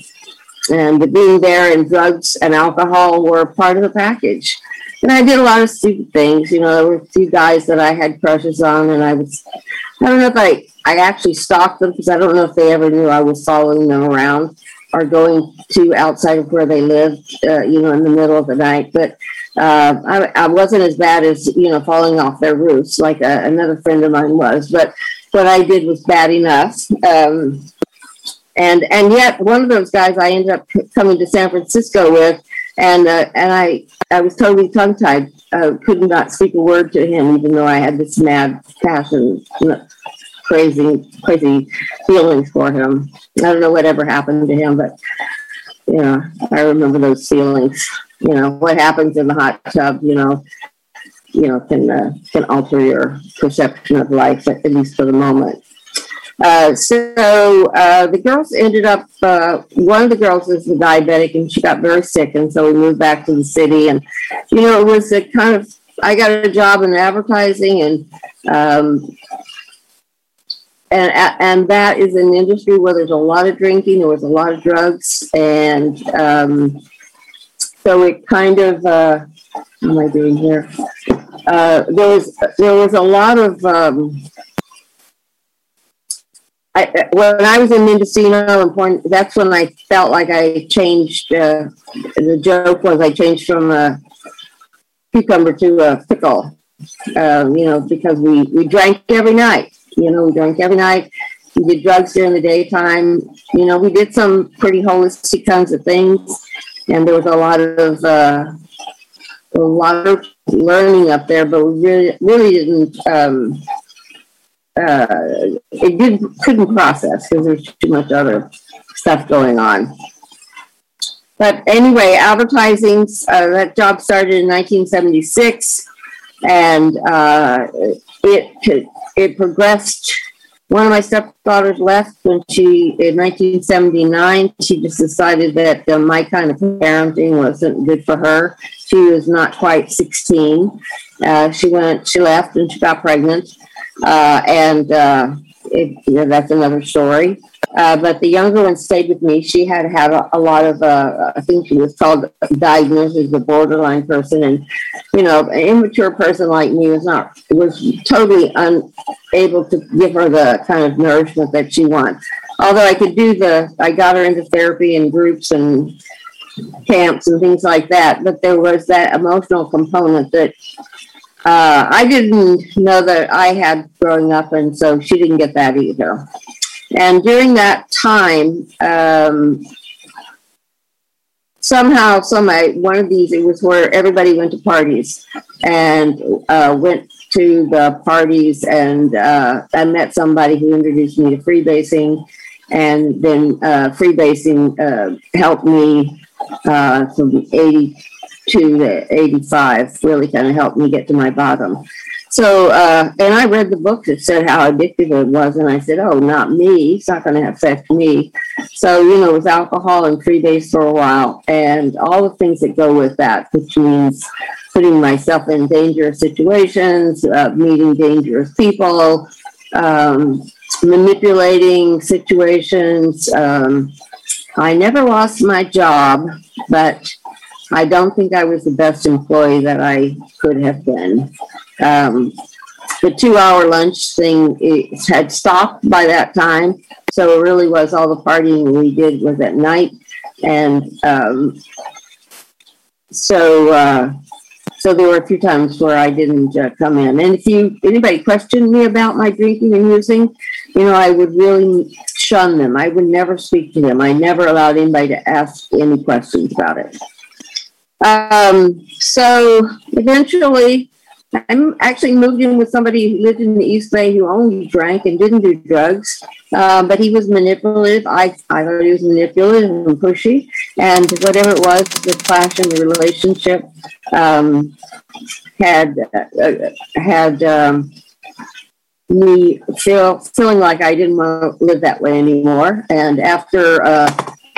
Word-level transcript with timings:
and 0.70 1.12
being 1.12 1.40
there, 1.42 1.76
and 1.76 1.86
drugs 1.86 2.36
and 2.36 2.54
alcohol 2.54 3.22
were 3.22 3.44
part 3.44 3.76
of 3.76 3.82
the 3.82 3.90
package 3.90 4.58
and 5.06 5.12
I 5.12 5.22
did 5.22 5.38
a 5.38 5.42
lot 5.42 5.62
of 5.62 5.70
stupid 5.70 6.12
things. 6.12 6.50
You 6.50 6.58
know, 6.58 6.74
there 6.74 6.84
were 6.84 6.96
a 6.96 7.06
few 7.06 7.30
guys 7.30 7.64
that 7.66 7.78
I 7.78 7.94
had 7.94 8.20
crushes 8.20 8.60
on, 8.60 8.90
and 8.90 9.04
I 9.04 9.12
was, 9.12 9.40
I 10.02 10.06
don't 10.06 10.18
know 10.18 10.26
if 10.26 10.36
I, 10.36 10.64
I 10.84 10.96
actually 10.96 11.34
stalked 11.34 11.78
them 11.78 11.92
because 11.92 12.08
I 12.08 12.18
don't 12.18 12.34
know 12.34 12.42
if 12.42 12.56
they 12.56 12.72
ever 12.72 12.90
knew 12.90 13.06
I 13.06 13.20
was 13.20 13.44
following 13.44 13.86
them 13.86 14.02
around 14.02 14.58
or 14.92 15.04
going 15.04 15.54
to 15.74 15.94
outside 15.94 16.38
of 16.38 16.50
where 16.50 16.66
they 16.66 16.80
lived, 16.80 17.38
uh, 17.46 17.60
you 17.60 17.82
know, 17.82 17.92
in 17.92 18.02
the 18.02 18.10
middle 18.10 18.36
of 18.36 18.48
the 18.48 18.56
night. 18.56 18.90
But 18.92 19.12
uh, 19.56 19.94
I, 20.08 20.32
I, 20.34 20.48
wasn't 20.48 20.82
as 20.82 20.96
bad 20.96 21.22
as, 21.22 21.54
you 21.54 21.68
know, 21.68 21.80
falling 21.84 22.18
off 22.18 22.40
their 22.40 22.56
roofs 22.56 22.98
like 22.98 23.20
a, 23.20 23.44
uh, 23.44 23.46
another 23.46 23.80
friend 23.82 24.02
of 24.02 24.10
mine 24.10 24.36
was. 24.36 24.72
But 24.72 24.92
what 25.30 25.46
I 25.46 25.62
did 25.62 25.86
was 25.86 26.02
bad 26.02 26.32
enough. 26.32 26.84
Um, 27.06 27.64
and 28.56 28.84
and 28.90 29.12
yet 29.12 29.40
one 29.40 29.62
of 29.62 29.68
those 29.68 29.90
guys 29.92 30.18
I 30.18 30.30
ended 30.30 30.50
up 30.50 30.68
coming 30.96 31.18
to 31.18 31.26
San 31.28 31.50
Francisco 31.50 32.10
with 32.10 32.42
and 32.76 33.06
uh, 33.06 33.26
and 33.34 33.52
I 33.52 33.86
I 34.10 34.20
was 34.20 34.36
totally 34.36 34.68
tongue 34.68 34.96
tied. 34.96 35.32
I 35.52 35.70
could 35.84 36.00
not 36.00 36.32
speak 36.32 36.54
a 36.54 36.60
word 36.60 36.92
to 36.92 37.06
him, 37.06 37.36
even 37.38 37.52
though 37.52 37.66
I 37.66 37.78
had 37.78 37.98
this 37.98 38.18
mad 38.18 38.60
passion, 38.82 39.44
crazy 40.44 41.10
crazy 41.22 41.68
feelings 42.06 42.50
for 42.50 42.70
him. 42.70 43.08
I 43.38 43.42
don't 43.42 43.60
know 43.60 43.72
whatever 43.72 44.04
happened 44.04 44.48
to 44.48 44.54
him, 44.54 44.76
but 44.76 44.98
you 45.86 45.96
know 45.96 46.22
I 46.50 46.62
remember 46.62 46.98
those 46.98 47.28
feelings. 47.28 47.86
You 48.20 48.34
know 48.34 48.50
what 48.50 48.78
happens 48.78 49.16
in 49.16 49.26
the 49.26 49.34
hot 49.34 49.60
tub. 49.72 50.00
You 50.02 50.14
know, 50.14 50.44
you 51.28 51.48
know 51.48 51.60
can 51.60 51.90
uh, 51.90 52.12
can 52.32 52.44
alter 52.44 52.80
your 52.80 53.20
perception 53.38 53.96
of 53.96 54.10
life 54.10 54.46
at 54.48 54.64
least 54.64 54.96
for 54.96 55.04
the 55.04 55.12
moment. 55.12 55.64
Uh, 56.42 56.74
so 56.74 57.14
uh, 57.74 58.06
the 58.06 58.18
girls 58.18 58.52
ended 58.52 58.84
up, 58.84 59.08
uh, 59.22 59.62
one 59.74 60.02
of 60.02 60.10
the 60.10 60.16
girls 60.16 60.48
is 60.48 60.68
a 60.68 60.74
diabetic 60.74 61.34
and 61.34 61.50
she 61.50 61.62
got 61.62 61.80
very 61.80 62.02
sick. 62.02 62.34
And 62.34 62.52
so 62.52 62.66
we 62.66 62.78
moved 62.78 62.98
back 62.98 63.24
to 63.26 63.34
the 63.34 63.44
city. 63.44 63.88
And, 63.88 64.04
you 64.50 64.62
know, 64.62 64.80
it 64.80 64.86
was 64.86 65.12
a 65.12 65.22
kind 65.22 65.56
of, 65.56 65.72
I 66.02 66.14
got 66.14 66.30
a 66.30 66.50
job 66.50 66.82
in 66.82 66.92
advertising 66.94 67.82
and, 67.82 68.12
um, 68.48 69.16
and, 70.90 71.10
and 71.40 71.68
that 71.68 71.98
is 71.98 72.14
an 72.14 72.34
industry 72.34 72.78
where 72.78 72.94
there's 72.94 73.10
a 73.10 73.16
lot 73.16 73.46
of 73.46 73.56
drinking, 73.56 74.00
there 74.00 74.08
was 74.08 74.22
a 74.22 74.28
lot 74.28 74.52
of 74.52 74.62
drugs. 74.62 75.28
And 75.34 76.06
um, 76.10 76.80
so 77.58 78.02
it 78.02 78.26
kind 78.26 78.58
of, 78.58 78.84
uh, 78.84 79.24
what 79.80 79.90
am 79.90 79.98
I 79.98 80.08
doing 80.08 80.36
here? 80.36 80.68
Uh, 81.46 81.84
there 81.88 82.08
was 82.08 82.36
there 82.58 82.74
was 82.74 82.94
a 82.94 83.00
lot 83.00 83.38
of 83.38 83.64
um, 83.64 84.20
I, 86.76 87.08
when 87.12 87.42
I 87.42 87.56
was 87.56 87.72
in 87.72 87.86
Mendocino 87.86 88.60
and 88.60 88.74
Point, 88.74 89.08
that's 89.08 89.34
when 89.34 89.50
I 89.54 89.68
felt 89.88 90.10
like 90.10 90.28
I 90.28 90.66
changed. 90.66 91.32
Uh, 91.32 91.68
the 92.16 92.38
joke 92.38 92.82
was 92.82 93.00
I 93.00 93.10
changed 93.12 93.46
from 93.46 93.70
a 93.70 93.98
cucumber 95.10 95.54
to 95.54 95.78
a 95.78 96.04
pickle. 96.04 96.58
Uh, 97.16 97.50
you 97.56 97.64
know, 97.64 97.80
because 97.80 98.20
we 98.20 98.42
we 98.42 98.68
drank 98.68 99.00
every 99.08 99.32
night. 99.32 99.74
You 99.96 100.10
know, 100.10 100.24
we 100.24 100.32
drank 100.32 100.60
every 100.60 100.76
night. 100.76 101.10
We 101.54 101.64
did 101.64 101.82
drugs 101.82 102.12
during 102.12 102.34
the 102.34 102.42
daytime. 102.42 103.22
You 103.54 103.64
know, 103.64 103.78
we 103.78 103.90
did 103.90 104.12
some 104.12 104.50
pretty 104.58 104.82
holistic 104.82 105.46
kinds 105.46 105.72
of 105.72 105.82
things, 105.82 106.20
and 106.90 107.08
there 107.08 107.14
was 107.14 107.24
a 107.24 107.34
lot 107.34 107.58
of 107.58 108.04
uh, 108.04 108.52
a 109.54 109.58
lot 109.58 110.06
of 110.06 110.26
learning 110.48 111.10
up 111.10 111.26
there, 111.26 111.46
but 111.46 111.64
we 111.64 111.80
really 111.80 112.18
really 112.20 112.50
didn't. 112.50 113.06
Um, 113.06 113.62
uh, 114.76 115.06
it 115.72 115.98
did 115.98 116.22
couldn't 116.42 116.74
process 116.74 117.28
because 117.28 117.46
there's 117.46 117.64
too 117.82 117.88
much 117.88 118.12
other 118.12 118.50
stuff 118.94 119.26
going 119.28 119.58
on. 119.58 119.96
But 121.38 121.62
anyway, 121.66 122.16
advertising 122.18 123.06
uh, 123.28 123.48
that 123.48 123.76
job 123.76 124.00
started 124.00 124.34
in 124.34 124.46
1976, 124.48 125.86
and 126.46 126.96
uh, 127.08 127.68
it 128.24 128.86
it 129.16 129.36
progressed. 129.36 130.14
One 130.68 130.84
of 130.86 130.90
my 130.90 131.00
stepdaughters 131.00 131.78
left 131.78 132.18
when 132.24 132.42
she 132.50 132.96
in 132.98 133.16
1979. 133.16 134.52
She 134.60 134.82
just 134.82 134.98
decided 134.98 135.54
that 135.54 135.88
uh, 135.88 135.98
my 135.98 136.24
kind 136.24 136.50
of 136.50 136.58
parenting 136.58 137.38
wasn't 137.38 137.86
good 137.86 138.04
for 138.04 138.16
her. 138.16 138.56
She 138.86 138.96
was 138.96 139.28
not 139.28 139.56
quite 139.56 139.92
16. 139.92 140.80
Uh, 141.24 141.52
she 141.52 141.68
went. 141.68 142.08
She 142.08 142.18
left 142.18 142.56
and 142.56 142.70
she 142.70 142.80
got 142.80 143.00
pregnant 143.00 143.48
uh, 144.04 144.42
and 144.46 144.92
uh, 144.92 145.36
it, 145.70 146.06
you 146.06 146.14
know, 146.14 146.24
that's 146.24 146.50
another 146.50 146.82
story. 146.82 147.38
Uh, 147.76 147.96
but 147.96 148.20
the 148.20 148.28
younger 148.28 148.62
one 148.62 148.76
stayed 148.76 149.08
with 149.08 149.20
me. 149.22 149.42
She 149.42 149.66
had 149.66 149.90
had 149.90 150.12
a, 150.12 150.28
a 150.36 150.38
lot 150.38 150.64
of, 150.64 150.82
uh, 150.82 151.32
I 151.36 151.40
think 151.40 151.68
she 151.68 151.76
was 151.76 151.94
called 151.96 152.30
diagnosed 152.58 153.16
as 153.16 153.32
a 153.32 153.38
borderline 153.38 154.06
person, 154.06 154.44
and 154.44 154.66
you 155.12 155.22
know, 155.22 155.40
an 155.50 155.58
immature 155.58 156.10
person 156.10 156.48
like 156.48 156.70
me 156.70 156.88
was 156.88 157.04
not 157.04 157.38
was 157.50 158.00
totally 158.04 158.52
unable 158.54 159.64
to 159.64 159.78
give 159.98 160.14
her 160.14 160.28
the 160.28 160.64
kind 160.66 160.84
of 160.90 160.98
nourishment 160.98 161.52
that 161.52 161.72
she 161.72 161.84
wants. 161.84 162.26
Although 162.58 162.86
I 162.86 162.94
could 162.94 163.14
do 163.16 163.34
the, 163.34 163.74
I 163.78 163.92
got 163.92 164.16
her 164.16 164.24
into 164.24 164.44
therapy 164.44 164.96
and 164.96 165.12
groups 165.12 165.50
and 165.50 166.00
camps 166.86 167.26
and 167.26 167.38
things 167.40 167.62
like 167.62 167.88
that, 167.88 168.24
but 168.24 168.40
there 168.40 168.58
was 168.58 168.86
that 168.86 169.14
emotional 169.14 169.68
component 169.68 170.32
that 170.32 170.54
uh, 171.46 171.86
I 171.90 172.04
didn't 172.06 172.76
know 172.76 173.00
that 173.02 173.32
I 173.32 173.54
had 173.54 173.88
growing 174.00 174.32
up, 174.32 174.52
and 174.52 174.76
so 174.76 174.98
she 174.98 175.16
didn't 175.16 175.36
get 175.36 175.54
that 175.54 175.76
either. 175.76 176.26
And 176.96 177.22
during 177.22 177.54
that 177.54 177.88
time, 177.92 178.66
um, 178.80 179.64
somehow, 181.60 182.20
some 182.22 182.48
one 182.82 182.96
of 182.96 183.08
these, 183.08 183.32
it 183.32 183.44
was 183.44 183.62
where 183.62 183.94
everybody 183.94 184.32
went 184.34 184.50
to 184.52 184.58
parties 184.58 185.24
and 185.62 186.20
uh, 186.48 186.76
went 186.76 187.12
to 187.34 187.68
the 187.70 188.02
parties, 188.04 188.64
and 188.64 189.14
uh, 189.14 189.68
I 189.72 189.84
met 189.84 190.14
somebody 190.14 190.58
who 190.58 190.74
introduced 190.74 191.16
me 191.16 191.36
to 191.36 191.42
freebasing, 191.44 192.26
and 192.72 193.22
then 193.22 193.60
uh, 193.62 193.90
freebasing 193.90 194.74
uh, 194.80 195.16
helped 195.38 195.64
me 195.64 196.24
uh, 196.64 197.06
from 197.14 197.46
80 197.52 197.96
to 198.48 198.78
the 198.78 199.06
85 199.12 200.02
really 200.04 200.28
kind 200.28 200.46
of 200.46 200.54
helped 200.54 200.76
me 200.76 200.90
get 200.90 201.08
to 201.08 201.14
my 201.14 201.30
bottom. 201.30 201.84
So, 202.30 202.70
uh, 202.70 203.12
and 203.18 203.32
I 203.32 203.46
read 203.46 203.70
the 203.70 203.76
book 203.76 204.04
that 204.04 204.20
said 204.20 204.48
how 204.48 204.70
addictive 204.70 205.10
it 205.10 205.28
was, 205.28 205.56
and 205.56 205.70
I 205.70 205.78
said, 205.78 206.00
oh, 206.00 206.18
not 206.18 206.50
me. 206.50 206.96
It's 206.96 207.08
not 207.08 207.24
going 207.24 207.40
to 207.42 207.48
affect 207.48 207.90
me. 207.90 208.32
So, 208.72 209.00
you 209.00 209.18
know, 209.20 209.32
with 209.32 209.46
alcohol 209.46 210.04
and 210.04 210.22
freebase 210.22 210.70
for 210.70 210.82
a 210.82 210.92
while, 210.92 211.42
and 211.48 211.96
all 211.96 212.28
the 212.28 212.36
things 212.36 212.60
that 212.60 212.76
go 212.76 212.94
with 212.94 213.16
that, 213.16 213.48
which 213.52 213.76
means 213.78 214.22
putting 214.74 215.00
myself 215.00 215.48
in 215.48 215.66
dangerous 215.66 216.20
situations, 216.20 217.24
uh, 217.24 217.50
meeting 217.54 217.94
dangerous 217.94 218.52
people, 218.52 219.28
um, 219.72 220.42
manipulating 220.82 222.00
situations. 222.02 223.32
Um, 223.32 223.92
I 224.56 224.74
never 224.74 225.02
lost 225.02 225.42
my 225.42 225.64
job, 225.64 226.28
but 226.68 227.14
I 227.72 227.84
don't 227.84 228.14
think 228.14 228.32
I 228.32 228.44
was 228.44 228.64
the 228.64 228.70
best 228.70 229.06
employee 229.06 229.60
that 229.64 229.80
I 229.80 230.16
could 230.40 230.62
have 230.62 230.84
been. 230.84 231.32
Um, 231.80 232.32
the 233.02 233.10
two 233.10 233.36
hour 233.36 233.66
lunch 233.66 234.14
thing 234.14 234.56
had 235.08 235.30
stopped 235.30 235.88
by 235.88 236.06
that 236.06 236.34
time. 236.34 236.82
So 237.12 237.38
it 237.38 237.42
really 237.42 237.68
was 237.68 237.92
all 237.92 238.08
the 238.08 238.22
partying 238.22 238.78
we 238.78 238.94
did 238.94 239.20
was 239.20 239.40
at 239.40 239.54
night. 239.54 239.92
And 240.42 240.84
um, 241.04 241.60
so, 243.10 243.72
uh, 243.72 244.12
so 244.78 244.92
there 244.94 245.08
were 245.08 245.18
a 245.18 245.26
few 245.26 245.38
times 245.38 245.80
where 245.80 245.96
I 245.96 246.10
didn't 246.10 246.56
uh, 246.56 246.70
come 246.78 246.98
in. 246.98 247.18
And 247.20 247.34
if 247.34 247.46
you 247.46 247.78
anybody 247.82 248.22
questioned 248.22 248.70
me 248.70 248.84
about 248.84 249.16
my 249.16 249.30
drinking 249.30 249.74
and 249.74 249.88
using, 249.88 250.34
you 250.74 250.84
know, 250.84 250.94
I 250.94 251.10
would 251.10 251.34
really 251.34 251.96
shun 252.16 252.58
them. 252.58 252.76
I 252.76 252.88
would 252.88 253.06
never 253.06 253.38
speak 253.38 253.72
to 253.74 253.80
them. 253.80 254.00
I 254.00 254.12
never 254.12 254.46
allowed 254.46 254.76
anybody 254.76 255.08
to 255.08 255.28
ask 255.28 255.72
any 255.72 256.02
questions 256.02 256.52
about 256.52 256.78
it. 256.78 256.96
Um, 258.04 258.86
so 258.98 259.68
eventually, 259.92 260.90
I 261.34 261.72
actually 261.80 262.12
moved 262.12 262.40
in 262.40 262.56
with 262.56 262.70
somebody 262.70 263.10
who 263.10 263.22
lived 263.22 263.40
in 263.40 263.58
the 263.58 263.64
East 263.64 263.92
Bay 263.92 264.14
who 264.14 264.28
only 264.28 264.66
drank 264.66 265.06
and 265.06 265.18
didn't 265.18 265.42
do 265.42 265.54
drugs, 265.54 266.22
uh, 266.52 266.82
but 266.82 266.98
he 266.98 267.10
was 267.10 267.28
manipulative. 267.28 268.06
I, 268.06 268.36
I 268.48 268.64
thought 268.64 268.82
he 268.82 268.92
was 268.92 269.02
manipulative 269.02 269.70
and 269.70 269.98
pushy, 270.00 270.48
and 270.78 271.10
whatever 271.22 271.50
it 271.50 271.60
was, 271.60 271.84
the 272.04 272.20
clash 272.24 272.58
in 272.60 272.68
the 272.68 272.86
relationship 272.86 273.64
um, 274.12 274.76
had 275.58 275.96
uh, 276.14 276.70
had 276.94 277.42
um, 277.42 277.92
me 279.08 279.60
feel 279.78 280.18
feeling 280.18 280.58
like 280.58 280.82
I 280.82 280.94
didn't 280.94 281.16
want 281.16 281.58
to 281.58 281.64
live 281.64 281.80
that 281.80 282.00
way 282.00 282.18
anymore. 282.18 282.86
And 282.90 283.20
after 283.20 283.82
uh, 283.84 284.10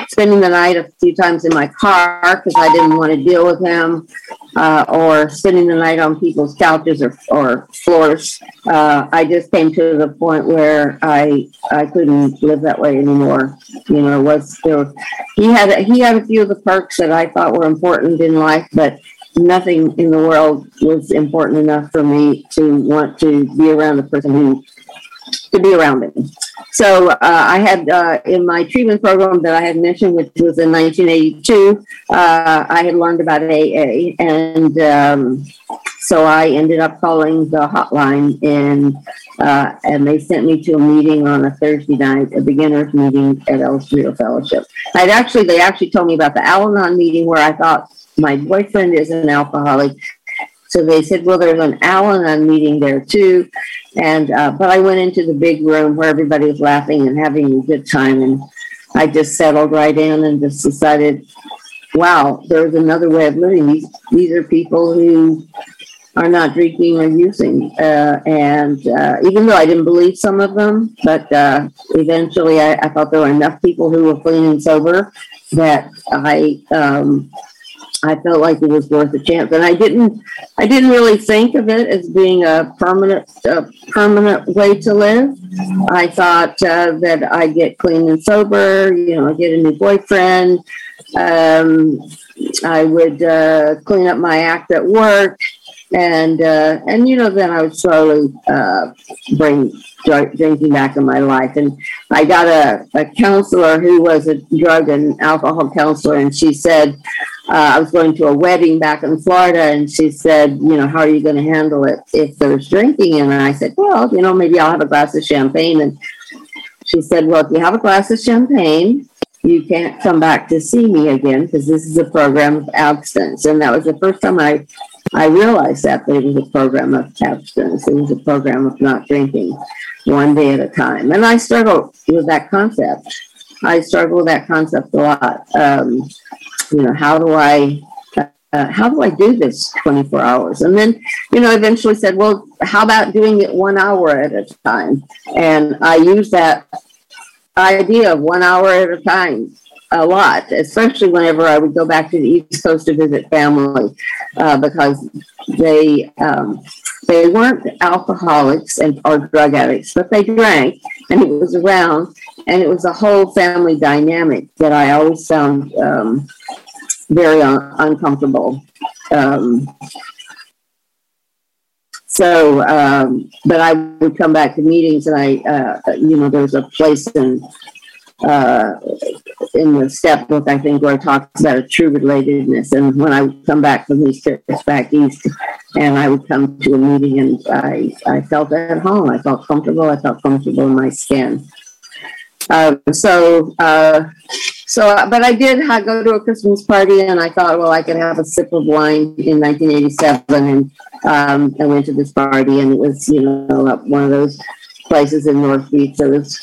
spending 0.09 0.41
the 0.41 0.49
night 0.49 0.77
a 0.77 0.91
few 1.01 1.15
times 1.15 1.45
in 1.45 1.55
my 1.55 1.67
car 1.69 2.21
because 2.37 2.55
I 2.57 2.73
didn't 2.73 2.97
want 2.97 3.13
to 3.13 3.23
deal 3.23 3.47
with 3.47 3.65
him, 3.65 4.09
uh, 4.57 4.85
or 4.89 5.29
spending 5.29 5.67
the 5.67 5.77
night 5.77 5.99
on 5.99 6.19
people's 6.19 6.55
couches 6.55 7.03
or, 7.03 7.17
or 7.29 7.69
floors. 7.73 8.41
Uh, 8.67 9.07
I 9.13 9.25
just 9.25 9.51
came 9.51 9.73
to 9.75 9.97
the 9.97 10.09
point 10.09 10.47
where 10.47 10.99
I 11.03 11.49
I 11.71 11.87
couldn't 11.87 12.43
live 12.43 12.63
that 12.63 12.79
way 12.79 12.97
anymore. 12.97 13.59
You 13.89 14.03
know, 14.03 14.23
was 14.23 14.57
still 14.59 14.93
he 15.37 15.47
had 15.47 15.85
he 15.85 16.01
had 16.01 16.17
a 16.17 16.27
few 16.27 16.43
of 16.43 16.49
the 16.49 16.57
perks 16.57 16.97
that 16.97 17.13
I 17.13 17.27
thought 17.27 17.55
were 17.55 17.67
important 17.67 18.21
in 18.21 18.35
life, 18.35 18.67
but 18.73 18.99
nothing 19.37 19.97
in 19.99 20.11
the 20.11 20.19
world 20.19 20.67
was 20.81 21.11
important 21.11 21.59
enough 21.59 21.91
for 21.93 22.03
me 22.03 22.45
to 22.51 22.77
want 22.77 23.19
to 23.21 23.45
be 23.57 23.71
around 23.71 23.99
a 23.99 24.03
person 24.03 24.33
who 24.33 24.65
to 25.53 25.61
be 25.61 25.75
around 25.75 26.03
him. 26.03 26.31
So 26.79 27.09
uh, 27.09 27.19
I 27.21 27.59
had 27.59 27.89
uh, 27.89 28.21
in 28.25 28.47
my 28.47 28.63
treatment 28.63 29.03
program 29.03 29.43
that 29.43 29.53
I 29.53 29.63
had 29.63 29.77
mentioned, 29.79 30.15
which 30.15 30.31
was 30.37 30.61
in 30.61 30.71
1982, 30.71 31.85
uh, 32.09 32.67
I 32.71 32.85
had 32.85 32.95
learned 32.95 33.21
about 33.21 33.43
AA, 33.43 34.15
and 34.21 34.79
um, 34.81 35.45
so 36.03 36.25
I 36.25 36.51
ended 36.51 36.79
up 36.79 37.01
calling 37.01 37.51
the 37.51 37.67
hotline, 37.67 38.41
and 38.45 38.97
uh, 39.41 39.75
and 39.83 40.07
they 40.07 40.21
sent 40.21 40.47
me 40.47 40.63
to 40.63 40.75
a 40.75 40.79
meeting 40.79 41.27
on 41.27 41.47
a 41.47 41.51
Thursday 41.51 41.97
night, 41.97 42.33
a 42.33 42.41
beginners 42.41 42.95
meeting 42.95 43.43
at 43.49 43.61
El 43.61 43.81
Cerrito 43.81 44.17
Fellowship. 44.17 44.63
I'd 44.95 45.11
actually 45.11 45.47
they 45.47 45.61
actually 45.61 45.91
told 45.91 46.07
me 46.07 46.15
about 46.15 46.35
the 46.35 46.47
Al-Anon 46.47 46.97
meeting 46.97 47.27
where 47.27 47.43
I 47.43 47.57
thought 47.57 47.91
my 48.17 48.37
boyfriend 48.37 48.95
is 48.95 49.11
an 49.11 49.29
alcoholic. 49.29 49.97
So 50.69 50.85
they 50.85 51.03
said, 51.03 51.25
well, 51.25 51.39
there's 51.39 51.61
an 51.61 51.79
Al-Anon 51.83 52.47
meeting 52.47 52.79
there 52.79 53.01
too. 53.01 53.51
And, 53.97 54.31
uh, 54.31 54.53
but 54.53 54.71
I 54.71 54.79
went 54.79 55.01
into 55.01 55.27
the 55.27 55.33
big 55.33 55.67
room 55.67 55.97
where 55.97 56.11
everybody 56.11 56.47
was 56.47 56.61
laughing 56.61 57.09
and 57.09 57.19
having 57.19 57.61
a 57.61 57.67
good 57.67 57.89
time. 57.89 58.23
And 58.23 58.43
I 58.95 59.07
just 59.07 59.37
settled 59.37 59.73
right 59.73 59.97
in 59.97 60.25
and 60.25 60.41
just 60.41 60.63
decided, 60.63 61.27
wow, 61.95 62.43
there's 62.49 62.75
another 62.75 63.09
way 63.09 63.27
of 63.27 63.37
living. 63.37 63.67
These, 63.67 63.89
these 64.13 64.33
are 64.33 64.45
people 64.45 64.93
who 64.93 65.49
are 66.17 66.29
not 66.29 66.53
drinking 66.53 66.99
or 66.99 67.09
using. 67.09 67.73
Uh, 67.79 68.21
and 68.27 68.87
uh, 68.89 69.17
even 69.25 69.47
though 69.47 69.57
I 69.57 69.65
didn't 69.65 69.85
believe 69.85 70.19
some 70.19 70.41
of 70.41 70.55
them, 70.55 70.97
but 71.03 71.33
uh, 71.33 71.69
eventually 71.91 72.61
I, 72.61 72.73
I, 72.75 72.89
thought 72.89 73.11
there 73.11 73.21
were 73.21 73.31
enough 73.31 73.63
people 73.63 73.89
who 73.89 74.05
were 74.05 74.21
clean 74.21 74.45
and 74.45 74.63
sober 74.63 75.13
that 75.53 75.91
I 76.11 76.61
um, 76.73 77.31
I 78.05 78.15
felt 78.17 78.39
like 78.39 78.63
it 78.63 78.69
was 78.69 78.89
worth 78.89 79.13
a 79.13 79.19
chance, 79.19 79.51
and 79.53 79.65
I 79.65 79.75
didn't. 79.75 80.23
I 80.57 80.67
didn't 80.67 80.91
really 80.91 81.17
think 81.17 81.57
of 81.57 81.69
it 81.69 81.89
as 81.89 82.09
being 82.09 82.45
a 82.45 82.73
permanent, 82.79 83.29
a 83.45 83.69
permanent 83.89 84.47
way 84.55 84.79
to 84.81 84.95
live. 84.95 85.37
I 85.91 86.07
thought 86.07 86.63
uh, 86.63 86.93
that 87.01 87.33
I 87.33 87.49
get 87.49 87.79
clean 87.79 88.09
and 88.09 88.23
sober. 88.23 88.95
You 88.95 89.17
know, 89.17 89.29
I 89.29 89.33
get 89.35 89.59
a 89.59 89.63
new 89.63 89.77
boyfriend. 89.77 90.61
Um, 91.17 92.01
I 92.65 92.85
would 92.85 93.23
uh, 93.23 93.77
clean 93.85 94.07
up 94.07 94.19
my 94.19 94.39
act 94.39 94.71
at 94.71 94.85
work, 94.85 95.41
and 95.93 96.41
uh, 96.43 96.81
and 96.87 97.09
you 97.09 97.17
know 97.17 97.31
then 97.31 97.51
I 97.51 97.63
would 97.63 97.77
slowly 97.77 98.33
uh, 98.47 98.93
bring 99.37 99.73
drinking 100.05 100.71
back 100.71 100.97
in 100.97 101.05
my 101.05 101.19
life. 101.19 101.57
And 101.57 101.79
I 102.11 102.25
got 102.25 102.47
a, 102.47 102.87
a 102.95 103.05
counselor 103.07 103.81
who 103.81 104.03
was 104.03 104.27
a 104.27 104.37
drug 104.57 104.89
and 104.89 105.21
alcohol 105.21 105.71
counselor, 105.71 106.17
and 106.17 106.35
she 106.35 106.55
said 106.55 107.01
uh, 107.49 107.73
I 107.75 107.81
was 107.81 107.91
going 107.91 108.15
to 108.17 108.29
a 108.29 108.37
wedding 108.37 108.79
back 108.79 109.03
in 109.03 109.21
Florida, 109.21 109.63
and 109.63 109.91
she 109.91 110.11
said, 110.11 110.53
you 110.53 110.77
know, 110.77 110.87
how 110.87 111.01
are 111.01 111.09
you 111.09 111.23
going 111.23 111.37
to 111.37 111.43
handle 111.43 111.85
it 111.85 112.01
if 112.13 112.39
there's 112.39 112.69
drinking? 112.69 113.21
And 113.21 113.33
I 113.33 113.53
said, 113.53 113.75
well, 113.77 114.13
you 114.13 114.23
know, 114.23 114.35
maybe 114.35 114.59
I'll 114.59 114.71
have 114.71 114.81
a 114.81 114.87
glass 114.87 115.15
of 115.15 115.25
champagne. 115.25 115.81
And 115.81 115.99
she 116.85 117.01
said, 117.01 117.27
well, 117.27 117.45
if 117.45 117.51
you 117.51 117.61
have 117.61 117.75
a 117.75 117.79
glass 117.79 118.11
of 118.11 118.21
champagne, 118.21 119.09
you 119.43 119.63
can't 119.63 120.03
come 120.03 120.21
back 120.21 120.49
to 120.49 120.61
see 120.61 120.87
me 120.87 121.09
again 121.09 121.47
because 121.47 121.67
this 121.67 121.87
is 121.87 121.97
a 121.97 122.05
program 122.05 122.57
of 122.57 122.71
abstinence. 122.75 123.45
And 123.45 123.63
that 123.63 123.75
was 123.75 123.85
the 123.85 123.97
first 123.99 124.21
time 124.21 124.39
I 124.41 124.67
I 125.15 125.27
realized 125.27 125.85
that, 125.85 126.09
it 126.09 126.25
was 126.25 126.37
a 126.37 126.51
program 126.51 126.95
of 126.95 127.15
abstinence. 127.23 127.89
It 127.89 127.95
was 127.95 128.11
a 128.11 128.17
program 128.17 128.67
of 128.67 128.81
not 128.81 129.07
drinking 129.07 129.57
one 130.05 130.35
day 130.35 130.55
at 130.55 130.61
a 130.61 130.69
time. 130.69 131.13
And 131.13 131.25
I 131.25 131.37
struggled 131.37 131.97
with 132.07 132.27
that 132.27 132.51
concept. 132.51 133.09
I 133.63 133.81
struggle 133.81 134.19
with 134.19 134.27
that 134.27 134.47
concept 134.47 134.95
a 134.95 134.97
lot. 134.97 135.47
Um, 135.55 136.09
you 136.71 136.83
know, 136.83 136.95
how 136.95 137.19
do 137.19 137.33
I 137.33 137.81
uh, 138.53 138.67
how 138.67 138.89
do 138.89 139.03
I 139.03 139.11
do 139.11 139.37
this 139.37 139.73
24 139.83 140.21
hours? 140.21 140.63
And 140.63 140.77
then, 140.77 141.03
you 141.33 141.41
know, 141.41 141.55
eventually 141.55 141.95
said, 141.95 142.17
well, 142.17 142.47
how 142.63 142.83
about 142.83 143.13
doing 143.13 143.43
it 143.43 143.53
one 143.53 143.77
hour 143.77 144.11
at 144.11 144.33
a 144.33 144.47
time? 144.65 145.05
And 145.37 145.77
I 145.83 145.97
use 145.97 146.31
that 146.31 146.67
idea 147.57 148.15
of 148.15 148.21
one 148.21 148.43
hour 148.43 148.69
at 148.71 148.91
a 148.91 149.03
time 149.03 149.55
a 149.91 150.05
lot, 150.05 150.51
especially 150.53 151.09
whenever 151.09 151.47
I 151.47 151.59
would 151.59 151.75
go 151.75 151.87
back 151.87 152.11
to 152.11 152.19
the 152.19 152.47
East 152.51 152.63
Coast 152.63 152.87
to 152.87 152.95
visit 152.95 153.31
family, 153.31 153.95
uh, 154.37 154.59
because 154.59 155.09
they 155.57 156.13
um, 156.19 156.61
they 157.07 157.29
weren't 157.29 157.67
alcoholics 157.81 158.79
and 158.79 159.01
or 159.05 159.19
drug 159.19 159.55
addicts, 159.55 159.95
but 159.95 160.11
they 160.11 160.25
drank, 160.25 160.81
and 161.11 161.23
it 161.23 161.29
was 161.29 161.55
around, 161.55 162.15
and 162.47 162.63
it 162.63 162.69
was 162.69 162.85
a 162.85 162.93
whole 162.93 163.33
family 163.33 163.79
dynamic 163.79 164.55
that 164.57 164.73
I 164.73 164.91
always 164.93 165.27
found 165.27 165.75
um, 165.77 166.29
very 167.09 167.41
un- 167.41 167.75
uncomfortable. 167.79 168.63
Um, 169.11 169.75
so, 172.07 172.63
um, 172.67 173.31
but 173.45 173.61
I 173.61 173.73
would 173.73 174.19
come 174.19 174.33
back 174.33 174.57
to 174.57 174.63
meetings, 174.63 175.07
and 175.07 175.17
I, 175.17 175.37
uh, 175.49 175.93
you 175.93 176.17
know, 176.17 176.29
there 176.29 176.43
was 176.43 176.55
a 176.55 176.63
place 176.63 177.07
in 177.09 177.43
uh, 178.25 178.75
in 179.55 179.75
the 179.75 179.89
step 179.89 180.29
book, 180.29 180.49
I 180.49 180.59
think, 180.59 180.83
where 180.83 180.95
it 180.95 181.03
talks 181.03 181.41
about 181.41 181.59
a 181.59 181.63
true 181.63 181.91
relatedness. 181.91 182.73
And 182.73 182.97
when 182.97 183.13
I 183.13 183.23
would 183.23 183.47
come 183.47 183.63
back 183.63 183.87
from 183.87 184.05
these 184.05 184.23
trips 184.23 184.63
back 184.65 184.93
east, 184.93 185.27
and 185.77 185.97
I 185.97 186.09
would 186.09 186.27
come 186.27 186.59
to 186.61 186.75
a 186.75 186.79
meeting, 186.79 187.21
and 187.21 187.47
I, 187.49 187.93
I 188.07 188.21
felt 188.23 188.53
at 188.53 188.79
home. 188.79 189.11
I 189.11 189.19
felt 189.19 189.47
comfortable. 189.47 189.89
I 189.89 189.97
felt 189.97 190.23
comfortable 190.23 190.65
in 190.65 190.75
my 190.75 190.89
skin. 190.89 191.47
Uh, 192.51 192.77
so, 192.93 193.55
uh, 193.59 194.05
so, 194.67 195.07
but 195.09 195.23
I 195.23 195.33
did 195.33 195.67
go 195.85 196.03
to 196.03 196.15
a 196.15 196.21
Christmas 196.21 196.63
party, 196.63 197.03
and 197.03 197.21
I 197.21 197.31
thought, 197.31 197.59
well, 197.59 197.71
I 197.71 197.83
could 197.83 197.97
have 197.97 198.19
a 198.19 198.25
sip 198.25 198.53
of 198.53 198.65
wine 198.65 199.15
in 199.19 199.41
1987, 199.41 200.25
and 200.29 200.71
um, 201.05 201.55
I 201.61 201.67
went 201.67 201.87
to 201.87 201.93
this 201.93 202.13
party, 202.13 202.61
and 202.61 202.73
it 202.73 202.79
was, 202.79 203.09
you 203.09 203.23
know, 203.23 203.77
one 203.85 204.05
of 204.05 204.11
those 204.11 204.41
places 204.87 205.27
in 205.27 205.43
North 205.43 205.71
Beach 205.71 205.97
that 205.99 206.09
was 206.09 206.43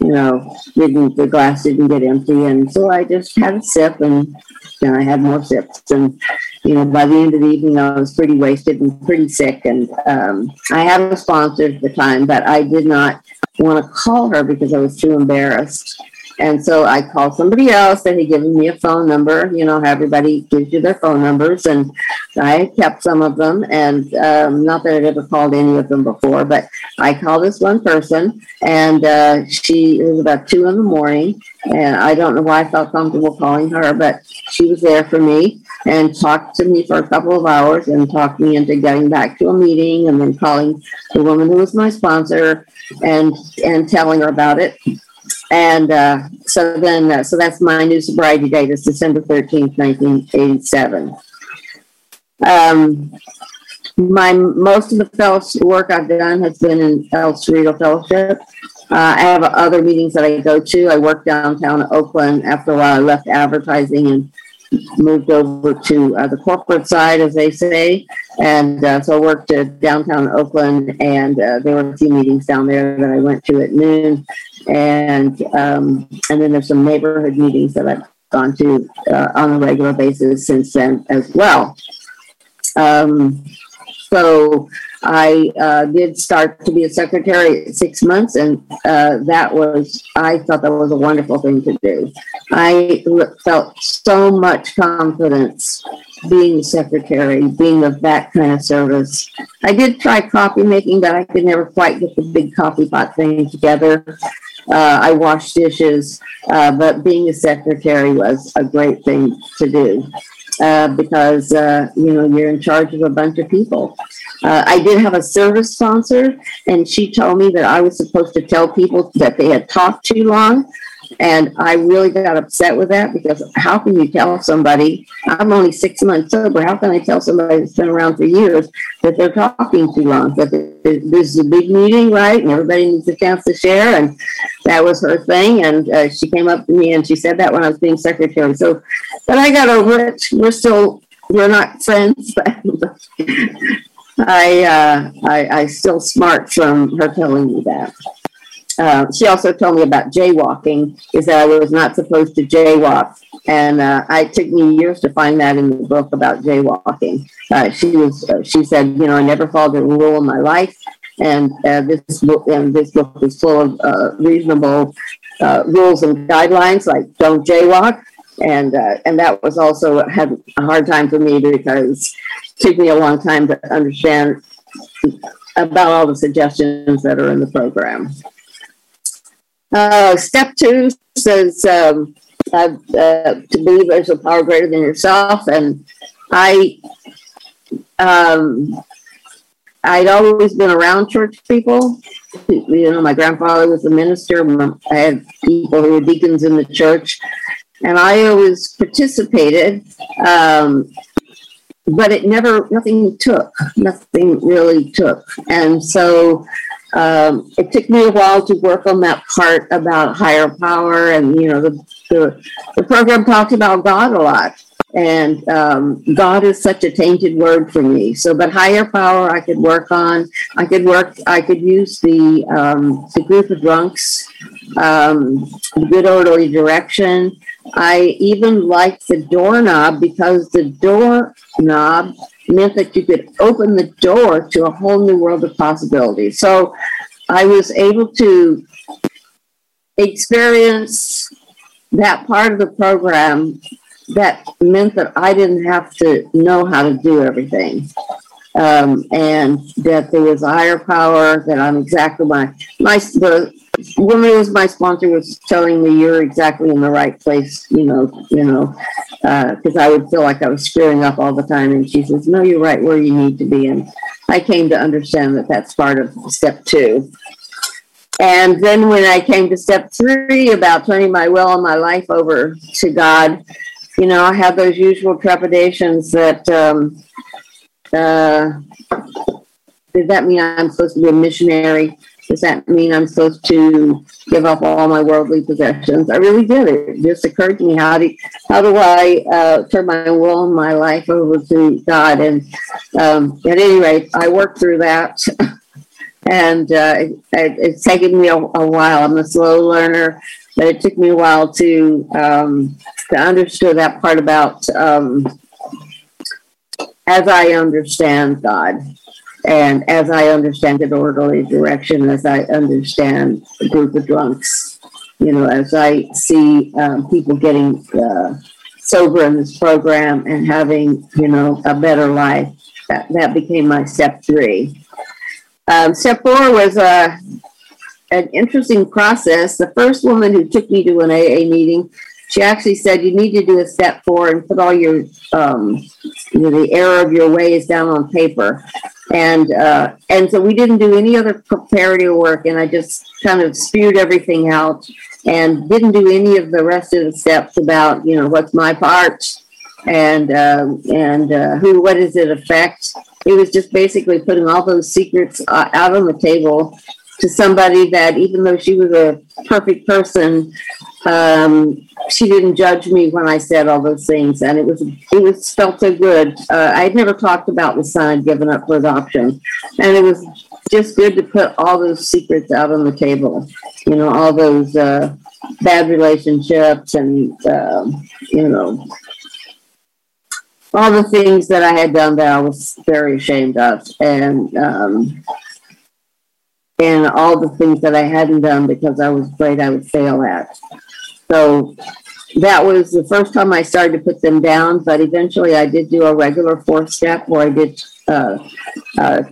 you 0.00 0.08
know, 0.08 0.56
didn't 0.74 1.16
the 1.16 1.26
glass 1.26 1.62
didn't 1.62 1.88
get 1.88 2.02
empty, 2.02 2.44
and 2.44 2.70
so 2.70 2.90
I 2.90 3.04
just 3.04 3.38
had 3.38 3.54
a 3.54 3.62
sip, 3.62 4.00
and 4.00 4.34
then 4.80 4.96
I 4.96 5.02
had 5.02 5.20
more 5.20 5.42
sips, 5.42 5.82
and 5.90 6.20
you 6.64 6.74
know, 6.74 6.84
by 6.84 7.06
the 7.06 7.16
end 7.16 7.34
of 7.34 7.40
the 7.40 7.48
evening, 7.48 7.78
I 7.78 7.98
was 7.98 8.14
pretty 8.14 8.34
wasted 8.34 8.80
and 8.80 9.00
pretty 9.06 9.28
sick, 9.28 9.64
and 9.64 9.88
um, 10.06 10.52
I 10.72 10.84
had 10.84 11.00
a 11.00 11.16
sponsor 11.16 11.66
at 11.66 11.80
the 11.80 11.90
time, 11.90 12.26
but 12.26 12.48
I 12.48 12.62
did 12.62 12.86
not 12.86 13.22
want 13.58 13.84
to 13.84 13.90
call 13.92 14.30
her 14.30 14.42
because 14.42 14.72
I 14.72 14.78
was 14.78 14.96
too 14.96 15.12
embarrassed. 15.12 16.02
And 16.38 16.64
so 16.64 16.84
I 16.84 17.02
called 17.02 17.34
somebody 17.34 17.70
else 17.70 18.02
that 18.02 18.18
had 18.18 18.28
given 18.28 18.58
me 18.58 18.68
a 18.68 18.76
phone 18.76 19.06
number. 19.06 19.50
You 19.54 19.64
know 19.64 19.80
everybody 19.80 20.42
gives 20.42 20.72
you 20.72 20.80
their 20.80 20.94
phone 20.94 21.22
numbers, 21.22 21.66
and 21.66 21.90
I 22.36 22.72
kept 22.76 23.02
some 23.02 23.22
of 23.22 23.36
them. 23.36 23.64
And 23.70 24.12
um, 24.14 24.64
not 24.64 24.82
that 24.84 24.94
I'd 24.94 25.04
ever 25.04 25.26
called 25.26 25.54
any 25.54 25.76
of 25.76 25.88
them 25.88 26.02
before, 26.02 26.44
but 26.44 26.68
I 26.98 27.14
called 27.14 27.44
this 27.44 27.60
one 27.60 27.82
person, 27.82 28.40
and 28.62 29.04
uh, 29.04 29.46
she 29.46 30.00
it 30.00 30.04
was 30.04 30.20
about 30.20 30.48
two 30.48 30.66
in 30.66 30.76
the 30.76 30.82
morning, 30.82 31.40
and 31.64 31.96
I 31.96 32.14
don't 32.14 32.34
know 32.34 32.42
why 32.42 32.60
I 32.60 32.70
felt 32.70 32.92
comfortable 32.92 33.36
calling 33.36 33.70
her, 33.70 33.94
but 33.94 34.20
she 34.26 34.66
was 34.66 34.80
there 34.80 35.04
for 35.04 35.20
me 35.20 35.60
and 35.86 36.18
talked 36.18 36.56
to 36.56 36.64
me 36.64 36.86
for 36.86 36.96
a 36.96 37.08
couple 37.08 37.38
of 37.38 37.46
hours 37.46 37.88
and 37.88 38.10
talked 38.10 38.40
me 38.40 38.56
into 38.56 38.76
getting 38.76 39.08
back 39.08 39.38
to 39.38 39.50
a 39.50 39.52
meeting, 39.52 40.08
and 40.08 40.20
then 40.20 40.36
calling 40.36 40.82
the 41.12 41.22
woman 41.22 41.48
who 41.48 41.58
was 41.58 41.74
my 41.74 41.90
sponsor 41.90 42.66
and 43.02 43.34
and 43.64 43.88
telling 43.88 44.20
her 44.20 44.28
about 44.28 44.58
it 44.58 44.76
and 45.54 45.92
uh, 45.92 46.28
so 46.46 46.80
then, 46.80 47.12
uh, 47.12 47.22
so 47.22 47.36
that's 47.36 47.60
my 47.60 47.84
new 47.84 48.00
sobriety 48.00 48.48
date 48.48 48.70
is 48.70 48.82
December 48.82 49.20
13th, 49.20 49.78
1987. 49.78 51.14
Um, 52.44 53.12
my 53.96 54.32
most 54.32 54.90
of 54.90 54.98
the 54.98 55.06
fellowship 55.16 55.62
work 55.62 55.92
I've 55.92 56.08
done 56.08 56.42
has 56.42 56.58
been 56.58 56.80
in 56.80 57.08
El 57.12 57.34
Cerrito 57.34 57.78
Fellowship. 57.78 58.40
Uh, 58.90 59.14
I 59.16 59.20
have 59.20 59.44
other 59.44 59.80
meetings 59.80 60.14
that 60.14 60.24
I 60.24 60.40
go 60.40 60.58
to. 60.58 60.88
I 60.88 60.98
work 60.98 61.24
downtown 61.24 61.86
Oakland. 61.92 62.44
After 62.44 62.72
a 62.72 62.76
while, 62.76 62.96
I 62.96 62.98
left 62.98 63.28
advertising 63.28 64.08
and 64.08 64.32
moved 64.98 65.30
over 65.30 65.74
to 65.74 66.16
uh, 66.16 66.26
the 66.26 66.36
corporate 66.36 66.88
side, 66.88 67.20
as 67.20 67.34
they 67.34 67.52
say. 67.52 68.06
And 68.38 68.84
uh, 68.84 69.00
so 69.02 69.16
I 69.16 69.20
worked 69.20 69.52
at 69.52 69.80
downtown 69.80 70.28
Oakland, 70.28 70.96
and 71.00 71.40
uh, 71.40 71.60
there 71.60 71.76
were 71.76 71.94
a 71.94 71.96
few 71.98 72.08
meetings 72.08 72.46
down 72.46 72.66
there 72.66 72.96
that 72.96 73.10
I 73.10 73.20
went 73.20 73.44
to 73.44 73.62
at 73.62 73.72
noon. 73.72 74.26
And 74.68 75.42
um, 75.54 76.08
and 76.30 76.40
then 76.40 76.52
there's 76.52 76.68
some 76.68 76.84
neighborhood 76.84 77.36
meetings 77.36 77.74
that 77.74 77.86
I've 77.86 78.02
gone 78.30 78.56
to 78.56 78.88
uh, 79.10 79.28
on 79.34 79.52
a 79.52 79.58
regular 79.58 79.92
basis 79.92 80.46
since 80.46 80.72
then 80.72 81.04
as 81.08 81.32
well. 81.34 81.76
Um, 82.76 83.44
so 84.08 84.68
I 85.02 85.52
uh, 85.60 85.84
did 85.86 86.16
start 86.16 86.64
to 86.64 86.72
be 86.72 86.84
a 86.84 86.88
secretary 86.88 87.66
at 87.66 87.74
six 87.74 88.02
months, 88.02 88.36
and 88.36 88.62
uh, 88.84 89.18
that 89.24 89.52
was, 89.52 90.02
I 90.16 90.38
thought 90.38 90.62
that 90.62 90.72
was 90.72 90.92
a 90.92 90.96
wonderful 90.96 91.38
thing 91.38 91.62
to 91.62 91.76
do. 91.82 92.12
I 92.52 93.04
felt 93.44 93.76
so 93.82 94.30
much 94.30 94.74
confidence 94.76 95.84
being 96.30 96.60
a 96.60 96.64
secretary, 96.64 97.46
being 97.48 97.84
of 97.84 98.00
that 98.00 98.32
kind 98.32 98.52
of 98.52 98.62
service. 98.62 99.28
I 99.62 99.72
did 99.72 100.00
try 100.00 100.26
copy 100.26 100.62
making, 100.62 101.02
but 101.02 101.14
I 101.14 101.24
could 101.24 101.44
never 101.44 101.66
quite 101.66 102.00
get 102.00 102.16
the 102.16 102.22
big 102.22 102.54
coffee 102.54 102.88
pot 102.88 103.14
thing 103.14 103.50
together. 103.50 104.18
Uh, 104.68 104.98
I 105.02 105.12
washed 105.12 105.54
dishes, 105.54 106.20
uh, 106.48 106.72
but 106.72 107.04
being 107.04 107.28
a 107.28 107.32
secretary 107.32 108.12
was 108.12 108.52
a 108.56 108.64
great 108.64 109.04
thing 109.04 109.40
to 109.58 109.68
do 109.68 110.10
uh, 110.60 110.88
because 110.88 111.52
uh, 111.52 111.88
you 111.96 112.12
know 112.12 112.26
you're 112.26 112.50
in 112.50 112.60
charge 112.60 112.94
of 112.94 113.02
a 113.02 113.10
bunch 113.10 113.38
of 113.38 113.48
people. 113.48 113.96
Uh, 114.42 114.62
I 114.66 114.82
did 114.82 115.00
have 115.00 115.14
a 115.14 115.22
service 115.22 115.72
sponsor, 115.72 116.38
and 116.66 116.86
she 116.86 117.10
told 117.10 117.38
me 117.38 117.50
that 117.50 117.64
I 117.64 117.80
was 117.80 117.96
supposed 117.96 118.34
to 118.34 118.42
tell 118.42 118.68
people 118.68 119.10
that 119.14 119.38
they 119.38 119.48
had 119.48 119.68
talked 119.68 120.06
too 120.06 120.24
long. 120.24 120.70
And 121.20 121.54
I 121.58 121.74
really 121.74 122.10
got 122.10 122.36
upset 122.36 122.76
with 122.76 122.88
that 122.90 123.12
because 123.12 123.42
how 123.56 123.78
can 123.78 123.94
you 123.98 124.08
tell 124.08 124.40
somebody, 124.42 125.06
I'm 125.26 125.52
only 125.52 125.72
six 125.72 126.02
months 126.02 126.30
sober, 126.30 126.62
how 126.62 126.76
can 126.76 126.90
I 126.90 126.98
tell 126.98 127.20
somebody 127.20 127.60
that's 127.60 127.74
been 127.74 127.88
around 127.88 128.16
for 128.16 128.24
years 128.24 128.68
that 129.02 129.16
they're 129.16 129.32
talking 129.32 129.92
too 129.94 130.02
long? 130.02 130.34
That 130.34 130.50
this 130.50 131.28
is 131.28 131.38
a 131.38 131.44
big 131.44 131.70
meeting, 131.70 132.10
right? 132.10 132.40
And 132.40 132.50
everybody 132.50 132.86
needs 132.86 133.08
a 133.08 133.16
chance 133.16 133.44
to 133.44 133.54
share. 133.54 133.96
And 133.96 134.18
that 134.64 134.82
was 134.82 135.02
her 135.02 135.24
thing. 135.24 135.64
And 135.64 135.88
uh, 135.90 136.08
she 136.08 136.30
came 136.30 136.48
up 136.48 136.66
to 136.66 136.72
me 136.72 136.94
and 136.94 137.06
she 137.06 137.16
said 137.16 137.38
that 137.38 137.52
when 137.52 137.64
I 137.64 137.68
was 137.68 137.78
being 137.78 137.96
secretary. 137.96 138.54
So, 138.54 138.82
but 139.26 139.38
I 139.38 139.50
got 139.50 139.68
over 139.68 140.06
it. 140.06 140.24
We're 140.32 140.50
still, 140.50 141.02
we're 141.30 141.48
not 141.48 141.82
friends. 141.82 142.34
I, 144.18 144.64
uh, 144.64 145.12
I, 145.24 145.48
I 145.48 145.66
still 145.66 146.00
smart 146.00 146.52
from 146.52 146.96
her 146.98 147.12
telling 147.12 147.46
me 147.46 147.62
that. 147.64 147.92
Uh, 148.78 149.06
she 149.16 149.26
also 149.26 149.52
told 149.52 149.76
me 149.76 149.82
about 149.82 150.12
jaywalking, 150.12 151.00
is 151.12 151.26
that 151.26 151.40
I 151.40 151.46
was 151.46 151.70
not 151.70 151.94
supposed 151.94 152.34
to 152.36 152.42
jaywalk. 152.46 153.16
And 153.46 153.80
uh, 153.80 154.04
it 154.10 154.32
took 154.32 154.48
me 154.48 154.76
years 154.76 155.00
to 155.00 155.10
find 155.10 155.40
that 155.40 155.56
in 155.56 155.70
the 155.70 155.76
book 155.76 156.12
about 156.12 156.42
jaywalking. 156.42 157.28
Uh, 157.50 157.70
she 157.70 157.96
was, 157.96 158.28
uh, 158.30 158.42
she 158.42 158.64
said, 158.64 158.88
you 158.88 159.06
know, 159.06 159.16
I 159.16 159.22
never 159.22 159.46
followed 159.48 159.76
a 159.76 159.82
rule 159.82 160.16
in 160.16 160.26
my 160.26 160.38
life, 160.38 160.76
and 161.20 161.52
uh, 161.66 161.82
this 161.82 162.20
book, 162.20 162.48
and 162.48 162.74
this 162.74 162.90
book 162.90 163.16
is 163.22 163.38
full 163.38 163.78
of 163.80 164.18
reasonable 164.18 164.94
rules 165.66 166.02
and 166.02 166.28
guidelines, 166.28 166.86
like 166.86 167.14
don't 167.18 167.46
jaywalk. 167.46 168.02
And 168.42 168.74
and 169.04 169.16
that 169.20 169.40
was 169.44 169.58
also 169.58 170.08
had 170.08 170.36
a 170.58 170.62
hard 170.62 170.86
time 170.86 171.08
for 171.08 171.20
me 171.20 171.38
because 171.38 172.16
it 172.56 172.60
took 172.60 172.78
me 172.78 172.88
a 172.88 172.94
long 172.94 173.20
time 173.20 173.46
to 173.46 173.72
understand 173.72 174.42
about 175.56 175.88
all 175.88 176.06
the 176.06 176.16
suggestions 176.16 177.02
that 177.02 177.20
are 177.20 177.30
in 177.30 177.38
the 177.38 177.46
program. 177.46 178.10
Uh, 179.74 180.16
step 180.16 180.54
two 180.54 180.88
says 181.16 181.64
um, 181.64 182.14
uh, 182.52 182.68
to 182.88 183.58
believe 183.64 183.88
there's 183.88 184.08
a 184.08 184.16
power 184.16 184.44
greater 184.44 184.68
than 184.68 184.80
yourself. 184.80 185.48
And 185.48 185.84
I 186.30 186.78
um, 187.98 188.80
I'd 189.82 190.06
always 190.06 190.54
been 190.54 190.70
around 190.70 191.10
church 191.10 191.36
people. 191.46 192.00
You 192.48 192.90
know, 192.90 193.02
my 193.02 193.14
grandfather 193.14 193.68
was 193.68 193.84
a 193.84 193.90
minister. 193.90 194.40
I 194.90 194.94
had 194.94 195.26
people 195.44 195.82
who 195.82 195.92
were 195.92 196.00
deacons 196.00 196.42
in 196.42 196.56
the 196.56 196.64
church, 196.64 197.18
and 197.84 197.98
I 197.98 198.24
always 198.26 198.74
participated. 198.76 199.84
Um, 200.26 200.90
but 201.86 202.12
it 202.12 202.24
never, 202.24 202.66
nothing 202.70 203.18
took. 203.18 203.52
Nothing 203.76 204.40
really 204.40 204.90
took, 204.90 205.26
and 205.50 205.84
so 205.84 206.46
um, 206.94 207.50
it 207.58 207.72
took 207.72 207.88
me 207.90 208.04
a 208.04 208.10
while 208.10 208.44
to 208.46 208.54
work 208.54 208.86
on 208.86 209.00
that 209.00 209.24
part 209.34 209.68
about 209.70 210.16
higher 210.16 210.48
power, 210.48 211.10
and 211.12 211.40
you 211.40 211.48
know, 211.48 211.60
the 211.60 211.70
the, 212.10 212.42
the 212.76 212.82
program 212.82 213.24
talked 213.24 213.52
about 213.52 213.84
God 213.84 214.12
a 214.12 214.20
lot 214.20 214.62
and 214.94 215.46
um, 215.48 216.02
God 216.14 216.44
is 216.44 216.62
such 216.62 216.84
a 216.84 216.90
tainted 216.90 217.36
word 217.36 217.72
for 217.72 217.82
me. 217.82 218.14
So, 218.14 218.32
but 218.32 218.52
higher 218.52 218.84
power, 218.84 219.30
I 219.30 219.40
could 219.40 219.58
work 219.58 219.90
on. 219.90 220.30
I 220.56 220.66
could 220.66 220.84
work. 220.84 221.16
I 221.26 221.40
could 221.40 221.60
use 221.60 222.00
the 222.00 222.44
um, 222.46 223.08
the 223.14 223.22
group 223.22 223.50
of 223.50 223.60
drunks, 223.60 224.28
um, 224.76 225.50
good 225.90 226.06
orderly 226.06 226.48
direction. 226.48 227.40
I 227.74 228.16
even 228.20 228.68
liked 228.68 229.08
the 229.08 229.22
doorknob 229.22 230.00
because 230.00 230.48
the 230.50 230.64
doorknob 230.64 232.14
meant 232.48 232.74
that 232.74 232.94
you 232.94 233.04
could 233.04 233.28
open 233.40 233.76
the 233.76 233.88
door 234.00 234.48
to 234.48 234.64
a 234.64 234.70
whole 234.70 235.06
new 235.06 235.18
world 235.18 235.44
of 235.44 235.56
possibilities. 235.56 236.38
So, 236.38 236.74
I 237.28 237.46
was 237.46 237.70
able 237.70 238.08
to 238.08 238.66
experience 239.96 241.30
that 241.92 242.26
part 242.26 242.52
of 242.52 242.58
the 242.58 242.66
program 242.66 243.60
that 244.08 244.46
meant 244.60 244.94
that 244.96 245.12
I 245.16 245.32
didn't 245.32 245.64
have 245.64 245.94
to 245.96 246.28
know 246.34 246.66
how 246.66 246.82
to 246.82 246.94
do 246.94 247.22
everything. 247.22 247.88
Um, 248.56 249.04
and 249.10 249.58
that 249.78 250.12
there 250.12 250.20
was 250.20 250.44
a 250.44 250.48
higher 250.48 250.78
power 250.78 251.42
that 251.44 251.58
I'm 251.58 251.76
exactly 251.76 252.24
my 252.24 252.52
my 252.78 252.98
the 252.98 253.52
woman 253.96 254.30
who 254.30 254.38
was 254.38 254.50
my 254.50 254.66
sponsor 254.66 255.08
was 255.08 255.38
telling 255.38 255.82
me 255.82 255.98
you're 255.98 256.22
exactly 256.22 256.70
in 256.70 256.80
the 256.80 256.90
right 256.90 257.18
place, 257.20 257.66
you 257.70 257.84
know, 257.84 258.26
you 258.30 258.44
know, 258.44 258.74
because 259.20 259.76
uh, 259.76 259.80
I 259.80 259.88
would 259.88 260.08
feel 260.10 260.22
like 260.22 260.42
I 260.42 260.48
was 260.48 260.64
screwing 260.64 261.04
up 261.04 261.18
all 261.18 261.34
the 261.34 261.42
time, 261.42 261.72
and 261.72 261.88
she 261.88 262.04
says, 262.04 262.26
"No, 262.26 262.42
you're 262.42 262.60
right 262.60 262.82
where 262.82 263.00
you 263.00 263.14
need 263.14 263.38
to 263.38 263.44
be." 263.44 263.66
And 263.68 263.88
I 264.28 264.40
came 264.40 264.68
to 264.70 264.78
understand 264.78 265.36
that 265.36 265.48
that's 265.48 265.74
part 265.74 265.98
of 265.98 266.12
step 266.28 266.64
two. 266.64 267.10
And 268.20 268.62
then 268.62 268.88
when 268.88 269.04
I 269.04 269.20
came 269.20 269.48
to 269.50 269.56
step 269.56 269.92
three 269.92 270.52
about 270.52 270.86
turning 270.86 271.10
my 271.10 271.28
will 271.28 271.52
and 271.52 271.62
my 271.62 271.74
life 271.74 272.06
over 272.10 272.54
to 272.74 272.90
God, 272.90 273.44
you 273.98 274.06
know, 274.06 274.22
I 274.24 274.32
have 274.34 274.56
those 274.56 274.78
usual 274.78 275.18
trepidations 275.18 276.12
that 276.12 276.48
um, 276.48 277.02
uh, 277.92 278.60
does 279.92 280.08
that 280.08 280.24
mean 280.24 280.40
I'm 280.40 280.70
supposed 280.70 280.96
to 280.96 281.02
be 281.02 281.08
a 281.08 281.12
missionary? 281.12 281.98
Does 282.28 282.40
that 282.40 282.66
mean 282.68 282.92
I'm 282.92 283.06
supposed 283.06 283.44
to 283.46 284.04
give 284.30 284.44
up 284.44 284.62
all 284.62 284.88
my 284.88 285.02
worldly 285.02 285.42
possessions? 285.42 286.10
I 286.10 286.16
really 286.16 286.46
did. 286.46 286.68
It 286.68 287.02
just 287.02 287.24
occurred 287.24 287.58
to 287.58 287.64
me 287.64 287.76
how 287.76 287.98
do 287.98 288.14
how 288.48 288.62
do 288.62 288.76
I 288.76 289.24
uh, 289.30 289.68
turn 289.68 289.86
my 289.86 290.10
will 290.10 290.46
and 290.46 290.54
my 290.54 290.72
life 290.72 291.08
over 291.10 291.38
to 291.38 291.80
God? 291.80 292.20
And 292.20 292.42
um, 292.98 293.40
at 293.46 293.58
any 293.58 293.78
rate, 293.78 294.10
I 294.14 294.28
worked 294.28 294.58
through 294.58 294.78
that. 294.78 295.20
and 296.30 296.72
uh, 296.72 296.94
it, 296.98 297.18
it's 297.32 297.82
taken 297.82 298.20
me 298.20 298.28
a, 298.28 298.36
a, 298.36 298.66
while. 298.66 299.04
I'm 299.04 299.18
a 299.18 299.24
slow 299.24 299.66
learner, 299.68 300.20
but 300.56 300.66
it 300.66 300.80
took 300.80 300.96
me 300.96 301.10
a 301.10 301.16
while 301.16 301.52
to 301.54 302.08
um, 302.14 302.78
to 303.10 303.18
understand 303.18 303.78
that 303.78 304.00
part 304.00 304.18
about 304.18 304.66
um, 304.70 305.26
as 307.06 307.28
I 307.28 307.48
understand 307.48 308.42
God, 308.42 308.80
and 309.44 309.88
as 309.90 310.10
I 310.10 310.28
understand 310.28 310.80
the 310.80 310.96
orderly 310.96 311.42
direction, 311.42 312.08
as 312.08 312.24
I 312.24 312.40
understand 312.44 313.46
a 313.60 313.68
group 313.68 313.94
of 313.94 314.06
drunks, 314.06 314.78
you 315.18 315.32
know, 315.32 315.44
as 315.46 315.74
I 315.74 316.08
see 316.12 316.72
um, 316.74 317.08
people 317.10 317.36
getting 317.36 317.86
uh, 317.94 318.38
sober 318.80 319.24
in 319.24 319.36
this 319.36 319.58
program 319.58 320.26
and 320.26 320.46
having, 320.46 321.08
you 321.16 321.28
know, 321.28 321.62
a 321.64 321.74
better 321.74 322.06
life. 322.06 322.48
That, 322.88 323.06
that 323.12 323.32
became 323.32 323.66
my 323.66 323.84
step 323.84 324.22
three. 324.22 324.84
Um, 325.68 325.94
step 325.94 326.22
four 326.22 326.52
was 326.52 326.76
uh, 326.76 327.16
an 328.10 328.28
interesting 328.28 328.88
process. 328.88 329.56
The 329.56 329.72
first 329.74 330.04
woman 330.04 330.32
who 330.32 330.48
took 330.48 330.70
me 330.70 330.84
to 330.84 331.00
an 331.00 331.10
AA 331.10 331.48
meeting, 331.48 331.90
she 332.28 332.42
actually 332.42 332.74
said, 332.74 333.02
"You 333.02 333.14
need 333.14 333.32
to 333.32 333.46
do 333.46 333.60
a 333.60 333.66
step 333.66 334.02
four 334.04 334.28
and 334.28 334.46
put 334.46 334.58
all 334.58 334.74
your, 334.74 335.04
um, 335.32 335.82
you 336.32 336.40
know, 336.40 336.50
the 336.50 336.70
error 336.72 337.00
of 337.00 337.12
your 337.12 337.30
ways 337.30 337.66
down 337.66 337.88
on 337.88 338.10
paper." 338.10 338.62
And 339.12 339.52
uh, 339.52 339.96
and 340.08 340.30
so 340.30 340.40
we 340.40 340.54
didn't 340.54 340.78
do 340.78 340.96
any 340.96 341.16
other 341.16 341.34
preparatory 341.34 342.10
work, 342.10 342.46
and 342.46 342.58
I 342.58 342.66
just 342.66 343.04
kind 343.22 343.42
of 343.42 343.56
spewed 343.56 343.98
everything 343.98 344.50
out 344.50 344.88
and 345.26 345.68
didn't 345.68 345.92
do 345.92 346.10
any 346.10 346.38
of 346.38 346.50
the 346.50 346.64
rest 346.64 346.94
of 346.94 347.04
the 347.04 347.12
steps 347.12 347.58
about, 347.58 348.06
you 348.06 348.16
know, 348.16 348.28
what's 348.28 348.54
my 348.54 348.72
part 348.72 349.24
and 349.86 350.30
um, 350.32 350.82
and 350.90 351.32
uh, 351.32 351.56
who, 351.56 351.82
what 351.82 351.94
does 351.94 352.16
it 352.16 352.30
affect? 352.30 352.94
it 353.24 353.32
was 353.32 353.50
just 353.50 353.72
basically 353.72 354.20
putting 354.20 354.48
all 354.48 354.64
those 354.64 354.92
secrets 354.92 355.40
uh, 355.48 355.68
out 355.72 355.96
on 355.96 356.06
the 356.06 356.18
table 356.18 356.78
to 357.20 357.28
somebody 357.28 357.90
that 357.90 358.18
even 358.18 358.42
though 358.42 358.56
she 358.56 358.74
was 358.74 358.92
a 358.92 359.20
perfect 359.46 359.86
person 359.86 360.52
um, 361.06 361.86
she 362.08 362.28
didn't 362.28 362.56
judge 362.56 362.86
me 362.88 363.10
when 363.10 363.28
i 363.28 363.38
said 363.38 363.68
all 363.68 363.80
those 363.80 364.06
things 364.06 364.42
and 364.42 364.58
it 364.58 364.64
was 364.64 364.82
it 364.82 365.22
was 365.22 365.54
felt 365.54 365.80
so 365.80 365.94
good 365.94 366.34
uh, 366.50 366.72
i 366.74 366.82
had 366.82 366.94
never 366.94 367.12
talked 367.12 367.48
about 367.48 367.76
the 367.76 367.84
son 367.84 368.18
i'd 368.18 368.24
given 368.24 368.48
up 368.48 368.66
for 368.66 368.76
adoption 368.76 369.40
and 369.78 369.96
it 369.96 370.02
was 370.02 370.24
just 370.70 370.96
good 370.96 371.14
to 371.16 371.22
put 371.22 371.54
all 371.58 371.78
those 371.78 372.08
secrets 372.08 372.52
out 372.52 372.72
on 372.72 372.84
the 372.84 372.96
table 372.96 373.46
you 373.86 373.96
know 373.96 374.08
all 374.08 374.32
those 374.32 374.74
uh, 374.76 375.14
bad 375.60 375.88
relationships 375.88 376.94
and 376.94 377.34
um, 377.46 378.02
you 378.30 378.48
know 378.48 378.86
all 380.74 380.90
the 380.90 381.04
things 381.04 381.46
that 381.48 381.62
I 381.62 381.72
had 381.72 381.92
done 381.92 382.16
that 382.16 382.26
I 382.26 382.40
was 382.40 382.76
very 382.84 383.16
ashamed 383.16 383.56
of, 383.56 383.86
and 384.00 384.56
um, 384.58 385.24
and 386.80 387.06
all 387.06 387.38
the 387.38 387.56
things 387.56 387.80
that 387.82 387.94
I 387.94 388.02
hadn't 388.02 388.40
done 388.40 388.66
because 388.66 388.98
I 388.98 389.08
was 389.08 389.28
afraid 389.32 389.60
I 389.60 389.70
would 389.70 389.86
fail 389.86 390.22
at. 390.24 390.58
So 391.30 391.74
that 392.36 392.64
was 392.64 392.92
the 392.92 393.04
first 393.04 393.32
time 393.32 393.52
I 393.52 393.62
started 393.62 393.98
to 393.98 394.04
put 394.04 394.20
them 394.20 394.40
down. 394.40 394.82
But 394.84 395.00
eventually, 395.00 395.54
I 395.54 395.66
did 395.66 395.90
do 395.90 396.04
a 396.04 396.14
regular 396.14 396.60
fourth 396.62 396.90
step 396.90 397.28
where 397.28 397.46
I 397.46 397.50
did 397.50 397.82
uh, 398.08 398.38
uh, 398.98 399.22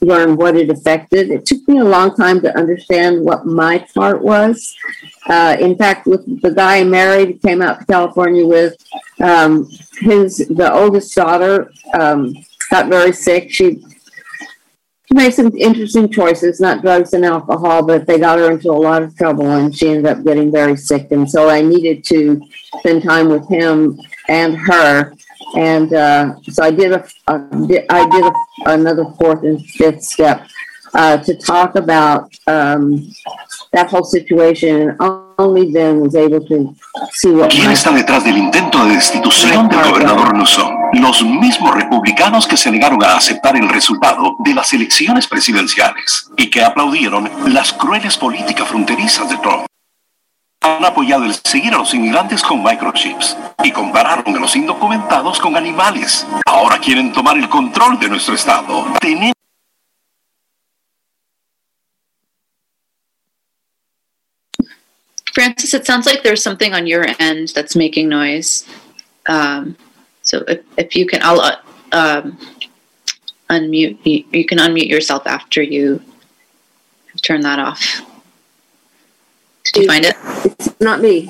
learn 0.00 0.36
what 0.36 0.56
it 0.56 0.70
affected. 0.70 1.30
It 1.30 1.44
took 1.46 1.66
me 1.68 1.78
a 1.78 1.84
long 1.84 2.14
time 2.16 2.40
to 2.42 2.56
understand 2.56 3.22
what 3.24 3.46
my 3.46 3.86
part 3.94 4.22
was. 4.22 4.74
Uh, 5.26 5.56
in 5.60 5.76
fact, 5.76 6.06
with 6.06 6.40
the 6.40 6.50
guy 6.50 6.78
I 6.78 6.84
married, 6.84 7.42
came 7.42 7.62
out 7.62 7.80
to 7.80 7.86
California 7.86 8.46
with, 8.46 8.76
um, 9.20 9.68
his 9.98 10.38
the 10.38 10.72
oldest 10.72 11.14
daughter 11.14 11.70
um, 11.98 12.34
got 12.70 12.88
very 12.88 13.12
sick. 13.12 13.50
She 13.50 13.84
she 15.10 15.16
made 15.16 15.34
some 15.34 15.52
interesting 15.56 16.08
choices, 16.10 16.60
not 16.60 16.82
drugs 16.82 17.12
and 17.12 17.24
alcohol, 17.24 17.84
but 17.84 18.06
they 18.06 18.18
got 18.18 18.38
her 18.38 18.50
into 18.50 18.70
a 18.70 18.72
lot 18.72 19.02
of 19.02 19.16
trouble, 19.16 19.50
and 19.50 19.74
she 19.76 19.88
ended 19.88 20.06
up 20.06 20.24
getting 20.24 20.52
very 20.52 20.76
sick. 20.76 21.10
And 21.10 21.28
so 21.28 21.48
I 21.48 21.62
needed 21.62 22.04
to 22.04 22.40
spend 22.78 23.02
time 23.02 23.28
with 23.28 23.48
him 23.48 23.98
and 24.28 24.56
her 24.56 25.12
and 25.56 25.92
uh, 25.92 26.34
so 26.42 26.62
I 26.62 26.70
did 26.70 26.92
a, 26.92 27.04
a 27.26 27.34
I 27.90 28.08
did 28.08 28.24
a, 28.24 28.32
another 28.66 29.04
fourth 29.18 29.42
and 29.42 29.64
fifth 29.64 30.02
step 30.02 30.46
uh, 30.94 31.16
to 31.18 31.36
talk 31.36 31.74
about 31.74 32.32
um, 32.46 33.10
that 33.72 33.88
whole 33.90 34.04
situation. 34.04 34.90
And 34.90 34.98
only 35.38 35.72
then 35.72 36.00
was 36.00 36.14
able 36.14 36.46
to 36.46 36.74
see 37.12 37.32
what. 37.32 37.50
¿Quién 37.50 37.70
está 37.70 37.90
detrás 37.90 38.24
del 38.24 38.36
intento 38.36 38.84
de 38.84 38.94
destitución 38.94 39.68
del 39.68 39.82
gobernador? 39.90 40.79
Los 40.92 41.24
mismos 41.24 41.74
republicanos 41.74 42.46
que 42.46 42.56
se 42.56 42.70
negaron 42.70 43.02
a 43.04 43.16
aceptar 43.16 43.56
el 43.56 43.68
resultado 43.68 44.36
de 44.40 44.54
las 44.54 44.72
elecciones 44.72 45.26
presidenciales 45.28 46.28
y 46.36 46.50
que 46.50 46.62
aplaudieron 46.62 47.30
las 47.46 47.72
crueles 47.72 48.16
políticas 48.16 48.68
fronterizas 48.68 49.28
de 49.28 49.36
Trump 49.38 49.66
han 50.62 50.84
apoyado 50.84 51.24
el 51.24 51.34
seguir 51.34 51.72
a 51.72 51.78
los 51.78 51.94
inmigrantes 51.94 52.42
con 52.42 52.62
microchips 52.62 53.36
y 53.64 53.70
compararon 53.70 54.36
a 54.36 54.40
los 54.40 54.54
indocumentados 54.56 55.38
con 55.38 55.56
animales. 55.56 56.26
Ahora 56.44 56.78
quieren 56.78 57.12
tomar 57.12 57.38
el 57.38 57.48
control 57.48 57.98
de 57.98 58.08
nuestro 58.08 58.34
estado. 58.34 58.86
Tenemos 59.00 59.32
Francis, 65.32 65.72
it 65.74 65.86
sounds 65.86 66.06
like 66.06 66.22
there's 66.22 66.42
something 66.42 66.74
on 66.74 66.86
your 66.86 67.06
end 67.20 67.48
that's 67.54 67.76
making 67.76 68.08
noise. 68.08 68.66
Um, 69.26 69.76
so 70.30 70.44
if, 70.46 70.60
if 70.78 70.94
you 70.94 71.06
can, 71.06 71.20
I'll 71.24 71.40
uh, 71.40 71.56
um, 71.90 72.38
unmute. 73.50 73.98
You, 74.06 74.24
you 74.30 74.46
can 74.46 74.58
unmute 74.58 74.88
yourself 74.88 75.26
after 75.26 75.60
you 75.60 76.00
turn 77.20 77.40
that 77.40 77.58
off. 77.58 78.00
Did 79.64 79.82
you 79.82 79.86
find 79.88 80.04
it? 80.04 80.14
It's 80.44 80.80
not 80.80 81.00
me. 81.00 81.28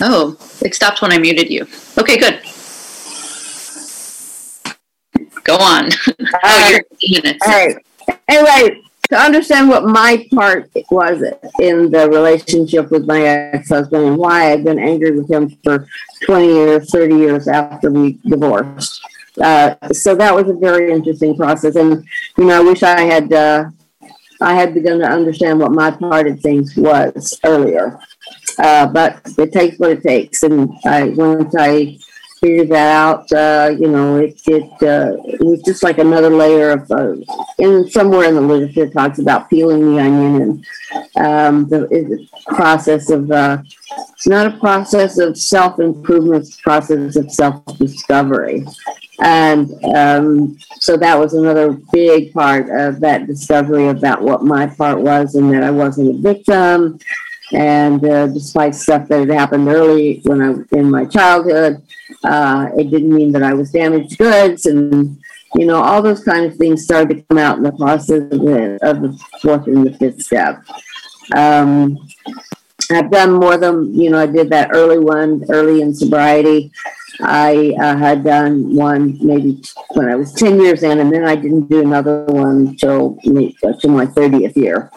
Oh, 0.00 0.36
it 0.62 0.74
stopped 0.74 1.00
when 1.00 1.12
I 1.12 1.18
muted 1.18 1.48
you. 1.48 1.64
Okay, 1.96 2.18
good. 2.18 2.42
Go 5.44 5.54
on. 5.54 5.84
All 6.08 6.24
right. 6.42 6.80
All 7.40 7.52
right. 7.52 7.76
Anyway, 8.26 8.82
to 9.14 9.20
understand 9.20 9.68
what 9.68 9.84
my 9.84 10.26
part 10.34 10.70
was 10.90 11.22
in 11.60 11.90
the 11.90 12.10
relationship 12.10 12.90
with 12.90 13.06
my 13.06 13.22
ex-husband 13.22 14.04
and 14.04 14.16
why 14.16 14.50
I've 14.50 14.64
been 14.64 14.78
angry 14.78 15.12
with 15.12 15.30
him 15.30 15.50
for 15.62 15.86
20 16.24 16.46
years, 16.46 16.90
30 16.90 17.14
years 17.14 17.46
after 17.46 17.90
we 17.90 18.18
divorced. 18.26 19.00
Uh, 19.40 19.76
so 19.92 20.16
that 20.16 20.34
was 20.34 20.48
a 20.48 20.54
very 20.54 20.92
interesting 20.92 21.36
process. 21.36 21.76
And, 21.76 22.04
you 22.36 22.44
know, 22.44 22.60
I 22.60 22.64
wish 22.64 22.82
I 22.82 23.02
had, 23.02 23.32
uh, 23.32 23.66
I 24.40 24.54
had 24.54 24.74
begun 24.74 24.98
to 24.98 25.08
understand 25.08 25.60
what 25.60 25.70
my 25.70 25.92
part 25.92 26.26
of 26.26 26.40
things 26.40 26.76
was 26.76 27.38
earlier. 27.44 27.98
Uh, 28.58 28.86
but 28.88 29.20
it 29.38 29.52
takes 29.52 29.78
what 29.78 29.90
it 29.90 30.02
takes. 30.02 30.42
And 30.42 30.72
I, 30.84 31.04
once 31.10 31.54
I 31.56 31.98
figured 32.44 32.68
that 32.68 32.94
out, 32.94 33.32
uh, 33.32 33.70
you 33.70 33.88
know, 33.88 34.18
it, 34.18 34.38
it, 34.46 34.70
uh, 34.82 35.16
it 35.24 35.40
was 35.40 35.62
just 35.62 35.82
like 35.82 35.96
another 35.96 36.28
layer 36.28 36.72
of, 36.72 36.90
uh, 36.90 37.14
in 37.58 37.88
somewhere 37.88 38.28
in 38.28 38.34
the 38.34 38.40
literature 38.40 38.90
talks 38.90 39.18
about 39.18 39.48
peeling 39.48 39.94
the 39.94 39.98
onion 39.98 40.42
and 41.16 41.26
um, 41.26 41.68
the, 41.70 41.78
the, 41.88 42.28
process 42.54 43.08
of, 43.08 43.30
uh, 43.30 43.56
it's 44.12 44.26
not 44.26 44.46
a 44.46 44.58
process 44.58 45.16
of 45.16 45.38
self-improvement, 45.38 46.44
it's 46.44 46.58
a 46.58 46.62
process 46.62 47.16
of 47.16 47.32
self-discovery. 47.32 48.66
And 49.20 49.72
um, 49.96 50.58
so 50.80 50.98
that 50.98 51.18
was 51.18 51.32
another 51.32 51.78
big 51.92 52.34
part 52.34 52.68
of 52.68 53.00
that 53.00 53.26
discovery 53.26 53.88
about 53.88 54.20
what 54.20 54.44
my 54.44 54.66
part 54.66 55.00
was 55.00 55.34
and 55.34 55.50
that 55.54 55.62
I 55.62 55.70
wasn't 55.70 56.14
a 56.14 56.34
victim. 56.34 56.98
And 57.54 58.04
uh, 58.04 58.26
despite 58.26 58.74
stuff 58.74 59.08
that 59.08 59.20
had 59.20 59.30
happened 59.30 59.68
early 59.68 60.20
when 60.24 60.42
I 60.42 60.76
in 60.76 60.90
my 60.90 61.06
childhood, 61.06 61.82
uh, 62.24 62.68
it 62.76 62.90
didn't 62.90 63.14
mean 63.14 63.32
that 63.32 63.42
I 63.42 63.54
was 63.54 63.70
damaged 63.70 64.18
goods, 64.18 64.66
and 64.66 65.18
you 65.54 65.66
know 65.66 65.82
all 65.82 66.02
those 66.02 66.22
kind 66.22 66.44
of 66.44 66.56
things 66.56 66.84
started 66.84 67.16
to 67.16 67.22
come 67.22 67.38
out 67.38 67.56
in 67.56 67.62
the 67.62 67.72
process 67.72 68.22
of 68.22 68.30
the, 68.30 68.78
of 68.82 69.02
the 69.02 69.18
fourth 69.40 69.66
and 69.66 69.86
the 69.86 69.92
fifth 69.98 70.22
step. 70.22 70.62
Um, 71.34 71.98
I've 72.90 73.10
done 73.10 73.32
more 73.32 73.56
than 73.56 73.94
you 73.94 74.10
know. 74.10 74.18
I 74.18 74.26
did 74.26 74.50
that 74.50 74.70
early 74.72 74.98
one, 74.98 75.44
early 75.48 75.80
in 75.80 75.94
sobriety. 75.94 76.70
I 77.20 77.74
uh, 77.80 77.96
had 77.96 78.24
done 78.24 78.74
one 78.74 79.16
maybe 79.24 79.62
when 79.92 80.08
I 80.08 80.16
was 80.16 80.32
ten 80.32 80.60
years 80.60 80.82
in, 80.82 81.00
and 81.00 81.12
then 81.12 81.24
I 81.24 81.36
didn't 81.36 81.68
do 81.68 81.80
another 81.80 82.24
one 82.24 82.68
until, 82.68 83.18
until 83.24 83.90
my 83.90 84.06
thirtieth 84.06 84.56
year. 84.56 84.90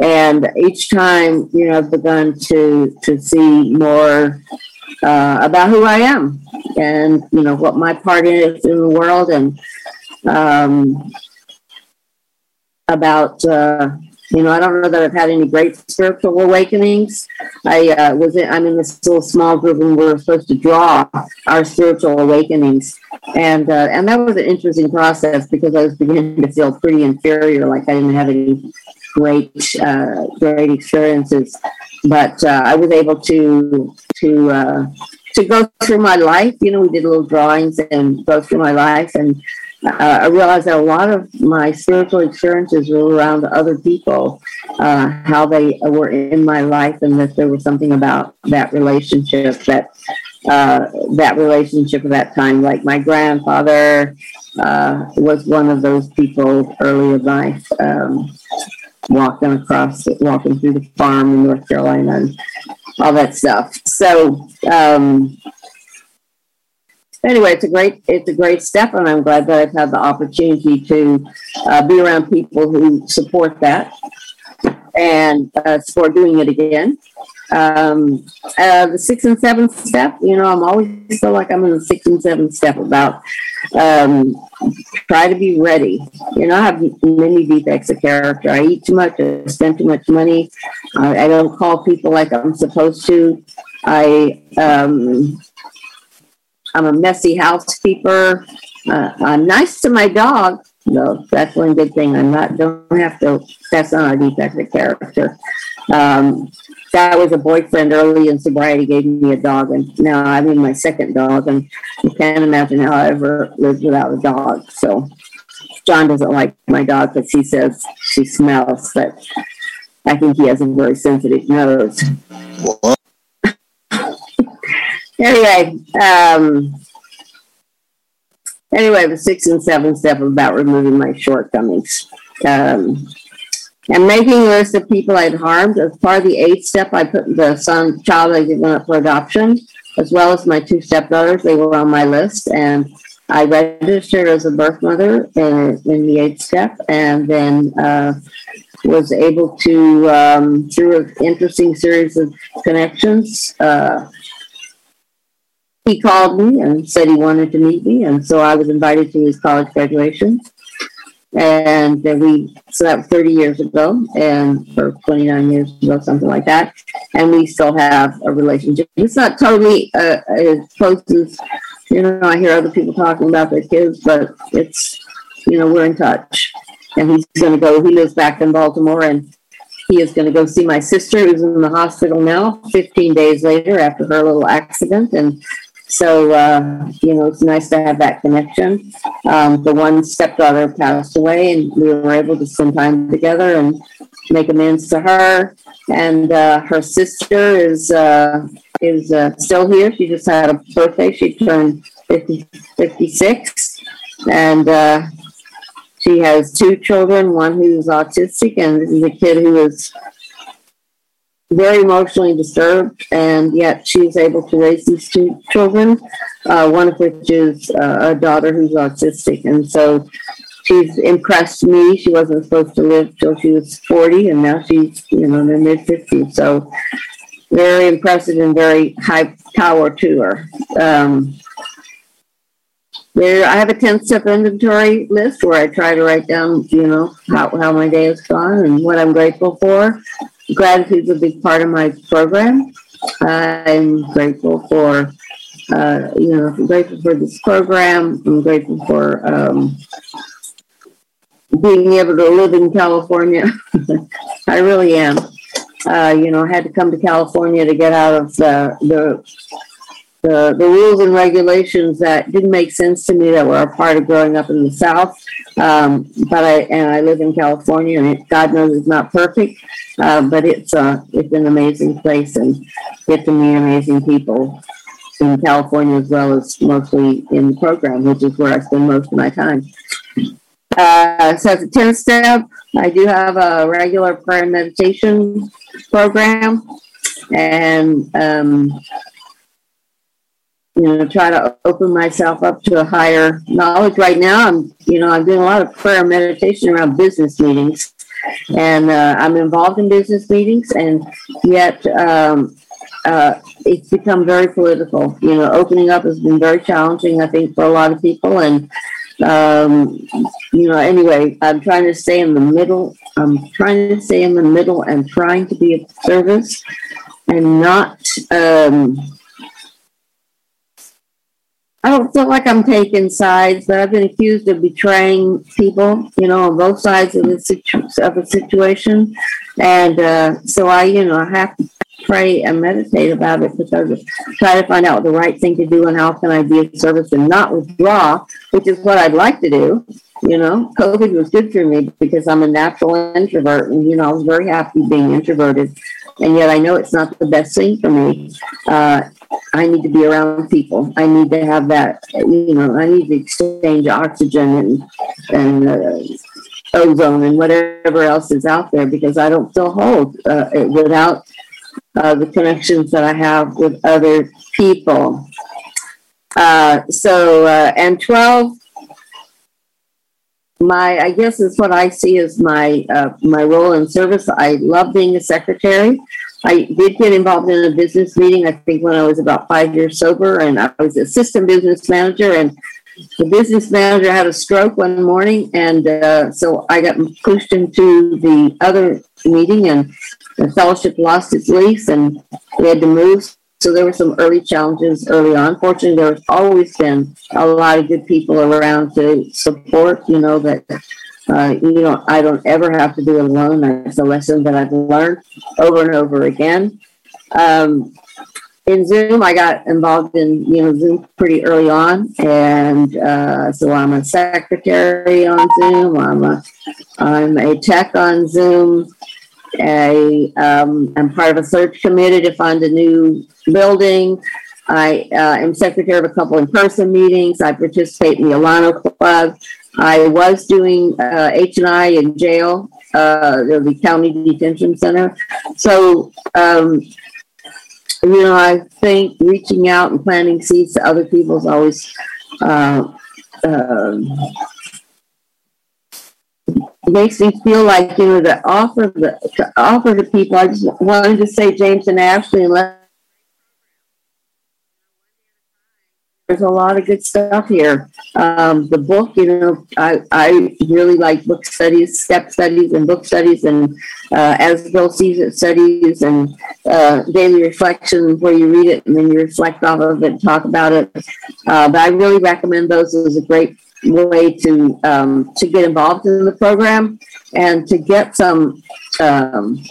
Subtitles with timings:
[0.00, 4.42] And each time, you know, I've begun to to see more
[5.02, 6.40] uh, about who I am
[6.76, 9.58] and you know what my part is in the world and
[10.26, 11.12] um,
[12.88, 13.90] about uh,
[14.30, 17.26] you know I don't know that I've had any great spiritual awakenings.
[17.66, 20.54] I uh, was in, I'm in this little small group and we are supposed to
[20.54, 21.08] draw
[21.46, 22.98] our spiritual awakenings
[23.34, 27.02] and uh, and that was an interesting process because I was beginning to feel pretty
[27.02, 28.72] inferior, like I didn't have any
[29.14, 31.56] great uh, great experiences
[32.04, 34.86] but uh, I was able to to uh,
[35.34, 36.54] to go through my life.
[36.60, 39.42] You know, we did little drawings and go through my life, and
[39.84, 44.40] uh, I realized that a lot of my spiritual experiences were around other people,
[44.78, 49.56] uh, how they were in my life, and that there was something about that relationship
[49.64, 49.90] that
[50.48, 52.62] uh, that relationship at that time.
[52.62, 54.16] Like my grandfather
[54.60, 57.66] uh, was one of those people early in life.
[57.80, 58.30] Um,
[59.08, 62.40] walking across, walking through the farm in North Carolina and
[63.00, 63.76] all that stuff.
[63.86, 65.38] So, um,
[67.24, 69.98] anyway, it's a great, it's a great step, and I'm glad that I've had the
[69.98, 71.26] opportunity to
[71.66, 73.92] uh, be around people who support that
[74.94, 76.98] and uh, support doing it again.
[77.52, 78.24] Um,
[78.56, 81.80] uh, the sixth and seventh step, you know, I'm always feel like I'm in the
[81.84, 83.20] sixth and seventh step about
[83.74, 84.34] um,
[85.06, 86.00] try to be ready.
[86.34, 88.48] You know, I have many defects of character.
[88.48, 90.50] I eat too much, I spend too much money,
[90.96, 93.44] I don't call people like I'm supposed to.
[93.84, 95.38] I, um,
[96.74, 98.46] I'm a messy housekeeper.
[98.88, 100.64] Uh, I'm nice to my dog.
[100.86, 102.16] No, that's one good thing.
[102.16, 103.40] I'm not, don't have to,
[103.70, 105.38] that's not a defect of character.
[105.92, 106.50] Um,
[106.92, 110.58] that was a boyfriend early in sobriety gave me a dog, and now I'm in
[110.58, 111.70] my second dog, and
[112.04, 114.70] you can't imagine how I ever lived without a dog.
[114.70, 115.08] So
[115.86, 119.26] John doesn't like my dog because he says she smells, but
[120.04, 122.02] I think he has a very sensitive nose.
[125.18, 126.74] anyway, um,
[128.74, 132.08] anyway, the six and seven step about removing my shortcomings.
[132.46, 133.08] Um,
[133.88, 135.78] and making a list of people I'd harmed.
[135.78, 138.96] As part of the eighth step, I put the son child I given up for
[138.96, 139.58] adoption,
[139.98, 141.42] as well as my two stepdaughters.
[141.42, 142.92] They were on my list, and
[143.28, 148.14] I registered as a birth mother in, in the eighth step, and then uh,
[148.84, 154.08] was able to, um, through an interesting series of connections, uh,
[155.84, 159.10] he called me and said he wanted to meet me, and so I was invited
[159.12, 160.40] to his college graduation
[161.34, 166.28] and then we so that was 30 years ago and or 29 years ago something
[166.28, 166.74] like that.
[167.14, 168.90] And we still have a relationship.
[168.96, 171.38] It's not totally uh, as close as
[171.90, 174.98] you know i hear other people talking about their kids but it's
[175.46, 176.52] you know we're in touch.
[176.96, 179.34] And he's going to go he lives back in baltimore and
[179.88, 183.42] he is going to go see my sister who's in the hospital now 15 days
[183.42, 185.42] later after her little accident and
[185.88, 188.92] so, uh, you know, it's nice to have that connection.
[189.26, 193.80] Um, the one stepdaughter passed away, and we were able to spend time together and
[194.30, 195.56] make amends to her.
[195.90, 198.46] And uh, her sister is uh,
[198.80, 199.92] is uh, still here.
[199.94, 201.12] She just had a birthday.
[201.12, 203.80] She turned 50, 56.
[204.30, 205.06] And uh,
[205.98, 209.92] she has two children, one who's autistic, and this is a kid who is
[211.52, 216.00] very emotionally disturbed, and yet she's able to raise these two children,
[216.46, 219.44] uh, one of which is uh, a daughter who's autistic.
[219.44, 220.08] And so
[220.64, 221.96] she's impressed me.
[221.96, 225.48] She wasn't supposed to live till she was 40, and now she's, you know, in
[225.48, 226.32] her mid 50s.
[226.32, 226.70] So
[227.50, 230.48] very impressive and very high power to her.
[230.80, 231.34] Um,
[233.14, 236.86] there, I have a 10 step inventory list where I try to write down, you
[236.86, 240.00] know, how, how my day has gone and what I'm grateful for.
[240.54, 242.72] Gratitude is a big part of my program.
[243.20, 245.12] I'm grateful for,
[245.72, 248.22] uh, you know, I'm grateful for this program.
[248.26, 249.76] I'm grateful for um,
[251.60, 253.44] being able to live in California.
[254.48, 255.18] I really am.
[255.86, 259.24] Uh, you know, I had to come to California to get out of the, the
[260.22, 263.96] the, the rules and regulations that didn't make sense to me that were a part
[263.96, 265.16] of growing up in the South.
[265.56, 269.60] Um, but I and I live in California, and it, God knows it's not perfect,
[269.98, 272.64] uh, but it's uh, it's an amazing place and
[273.06, 274.62] get to meet amazing people
[275.20, 279.06] in California as well as mostly in the program, which is where I spend most
[279.06, 279.64] of my time.
[280.76, 282.48] Uh, so it's a 10 step.
[282.76, 285.50] I do have a regular prayer and meditation
[285.90, 286.66] program.
[287.30, 288.80] And um,
[290.74, 293.98] you know, try to open myself up to a higher knowledge.
[293.98, 297.38] Right now, I'm, you know, I'm doing a lot of prayer and meditation around business
[297.40, 297.92] meetings,
[298.56, 301.04] and uh, I'm involved in business meetings, and
[301.44, 302.56] yet um,
[303.04, 303.34] uh,
[303.66, 305.18] it's become very political.
[305.20, 308.40] You know, opening up has been very challenging, I think, for a lot of people,
[308.40, 308.70] and
[309.22, 310.08] um,
[310.52, 312.96] you know, anyway, I'm trying to stay in the middle.
[313.18, 316.64] I'm trying to stay in the middle and trying to be of service
[317.28, 318.00] and not.
[318.30, 318.96] Um,
[321.84, 326.28] I don't feel like I'm taking sides, but I've been accused of betraying people, you
[326.28, 329.16] know, on both sides of the situ- of a situation,
[329.58, 331.68] and uh, so I, you know, I have to
[332.04, 334.04] pray and meditate about it because
[334.34, 336.70] try to find out the right thing to do and how can I be of
[336.74, 339.84] service and not withdraw, which is what I'd like to do.
[340.22, 344.08] You know, COVID was good for me because I'm a natural introvert, and you know,
[344.08, 345.76] I was very happy being introverted,
[346.20, 348.30] and yet I know it's not the best thing for me.
[348.68, 349.02] Uh,
[349.54, 350.92] I need to be around people.
[350.96, 354.82] I need to have that, you know, I need to exchange oxygen and,
[355.30, 355.98] and uh,
[356.74, 361.24] ozone and whatever else is out there because I don't feel whole uh, without
[361.96, 365.28] uh, the connections that I have with other people.
[366.34, 368.56] Uh, so, uh, and 12,
[370.60, 374.28] my, I guess is what I see as my, uh, my role in service.
[374.28, 376.00] I love being a secretary.
[376.44, 379.74] I did get involved in a business meeting, I think when I was about five
[379.74, 382.32] years sober, and I was assistant business manager.
[382.32, 382.56] And
[383.18, 388.18] the business manager had a stroke one morning, and uh, so I got pushed into
[388.18, 389.92] the other meeting, and
[390.36, 392.22] the fellowship lost its lease, and
[392.58, 393.36] we had to move.
[393.60, 395.60] So there were some early challenges early on.
[395.60, 400.64] Fortunately, there's always been a lot of good people around to support, you know, that
[401.28, 403.60] uh, you know, I don't ever have to do it alone.
[403.60, 405.18] That's a lesson that I've learned
[405.58, 406.80] over and over again.
[407.32, 407.94] Um,
[408.66, 413.72] in Zoom, I got involved in you know Zoom pretty early on, and uh, so
[413.72, 415.98] I'm a secretary on Zoom.
[415.98, 416.42] I'm a
[416.98, 418.88] I'm a tech on Zoom.
[419.60, 424.22] I um, I'm part of a search committee to find a new building.
[424.68, 427.40] I uh, am secretary of a couple in-person meetings.
[427.40, 429.36] I participate in the Alano Club.
[429.78, 435.16] I was doing uh, H and I in jail, uh, the county detention center.
[435.56, 436.80] So, um,
[438.02, 441.94] you know, I think reaching out and planting seeds to other people is always
[442.40, 442.92] uh,
[443.44, 443.98] uh,
[446.88, 450.36] makes me feel like you know to offer the to offer to people.
[450.36, 452.81] I just wanted to say James and Ashley and let
[456.32, 457.90] there's a lot of good stuff here.
[458.14, 463.04] Um, the book, you know, I, I really like book studies, step studies, and book
[463.04, 463.76] studies, and
[464.10, 468.96] uh, as Bill sees it, studies, and uh, daily reflection where you read it and
[468.96, 470.90] then you reflect off of it and talk about it.
[471.46, 476.06] Uh, but I really recommend those as a great way to um, to get involved
[476.06, 476.98] in the program
[477.34, 478.62] and to get some
[479.00, 479.62] um,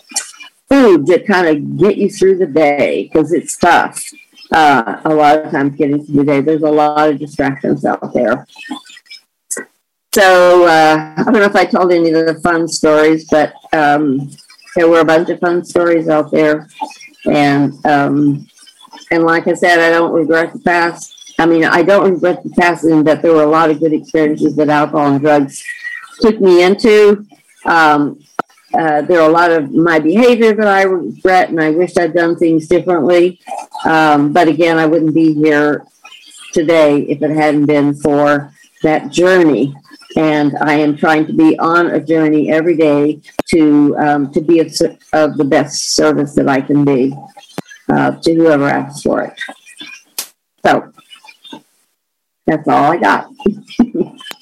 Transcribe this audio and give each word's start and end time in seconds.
food 0.69 1.07
that 1.07 1.25
kind 1.25 1.47
of 1.47 1.77
get 1.79 1.97
you 1.97 2.09
through 2.09 2.37
the 2.37 2.45
day 2.45 3.09
because 3.11 3.33
it's 3.33 3.57
tough 3.57 4.03
uh, 4.51 5.01
a 5.05 5.13
lot 5.13 5.39
of 5.39 5.51
times 5.51 5.75
getting 5.75 6.05
to 6.05 6.11
the 6.11 6.23
day. 6.23 6.41
There's 6.41 6.63
a 6.63 6.69
lot 6.69 7.09
of 7.09 7.19
distractions 7.19 7.85
out 7.85 8.13
there. 8.13 8.45
So 10.13 10.65
uh, 10.65 11.13
I 11.17 11.23
don't 11.23 11.33
know 11.33 11.43
if 11.43 11.55
I 11.55 11.65
told 11.65 11.91
any 11.91 12.11
of 12.11 12.25
the 12.25 12.39
fun 12.41 12.67
stories, 12.67 13.29
but 13.29 13.53
um, 13.71 14.29
there 14.75 14.89
were 14.89 14.99
a 14.99 15.05
bunch 15.05 15.29
of 15.29 15.39
fun 15.39 15.63
stories 15.63 16.09
out 16.09 16.31
there, 16.31 16.67
and 17.25 17.73
um, 17.85 18.45
and 19.09 19.23
like 19.23 19.47
I 19.47 19.53
said, 19.53 19.79
I 19.79 19.89
don't 19.89 20.11
regret 20.11 20.51
the 20.51 20.59
past. 20.59 21.33
I 21.39 21.45
mean, 21.45 21.63
I 21.63 21.81
don't 21.81 22.11
regret 22.11 22.43
the 22.43 22.49
past 22.49 22.83
in 22.83 23.05
that 23.05 23.21
there 23.21 23.33
were 23.33 23.43
a 23.43 23.49
lot 23.49 23.69
of 23.69 23.79
good 23.79 23.93
experiences 23.93 24.55
that 24.57 24.67
alcohol 24.67 25.07
and 25.07 25.21
drugs 25.21 25.63
took 26.19 26.41
me 26.41 26.61
into. 26.61 27.25
Um, 27.65 28.19
uh, 28.73 29.01
there 29.01 29.21
are 29.21 29.29
a 29.29 29.33
lot 29.33 29.51
of 29.51 29.71
my 29.71 29.99
behavior 29.99 30.53
that 30.53 30.67
I 30.67 30.83
regret, 30.83 31.49
and 31.49 31.59
I 31.59 31.71
wish 31.71 31.97
I'd 31.97 32.13
done 32.13 32.35
things 32.37 32.67
differently. 32.67 33.39
Um, 33.85 34.31
but 34.31 34.47
again, 34.47 34.77
I 34.77 34.85
wouldn't 34.85 35.13
be 35.13 35.33
here 35.33 35.85
today 36.53 37.01
if 37.01 37.21
it 37.21 37.31
hadn't 37.31 37.65
been 37.65 37.93
for 37.95 38.53
that 38.83 39.11
journey. 39.11 39.73
And 40.17 40.57
I 40.59 40.73
am 40.73 40.97
trying 40.97 41.25
to 41.27 41.33
be 41.33 41.57
on 41.57 41.87
a 41.87 41.99
journey 41.99 42.51
every 42.51 42.75
day 42.75 43.21
to 43.47 43.95
um, 43.97 44.31
to 44.33 44.41
be 44.41 44.59
of, 44.59 44.67
of 45.13 45.37
the 45.37 45.45
best 45.45 45.95
service 45.95 46.35
that 46.35 46.49
I 46.49 46.59
can 46.59 46.83
be 46.83 47.15
uh, 47.89 48.11
to 48.11 48.33
whoever 48.33 48.67
asks 48.67 49.03
for 49.03 49.21
it. 49.23 49.39
So 50.65 50.91
that's 52.45 52.67
all 52.67 52.91
I 52.91 52.97
got. 52.97 53.29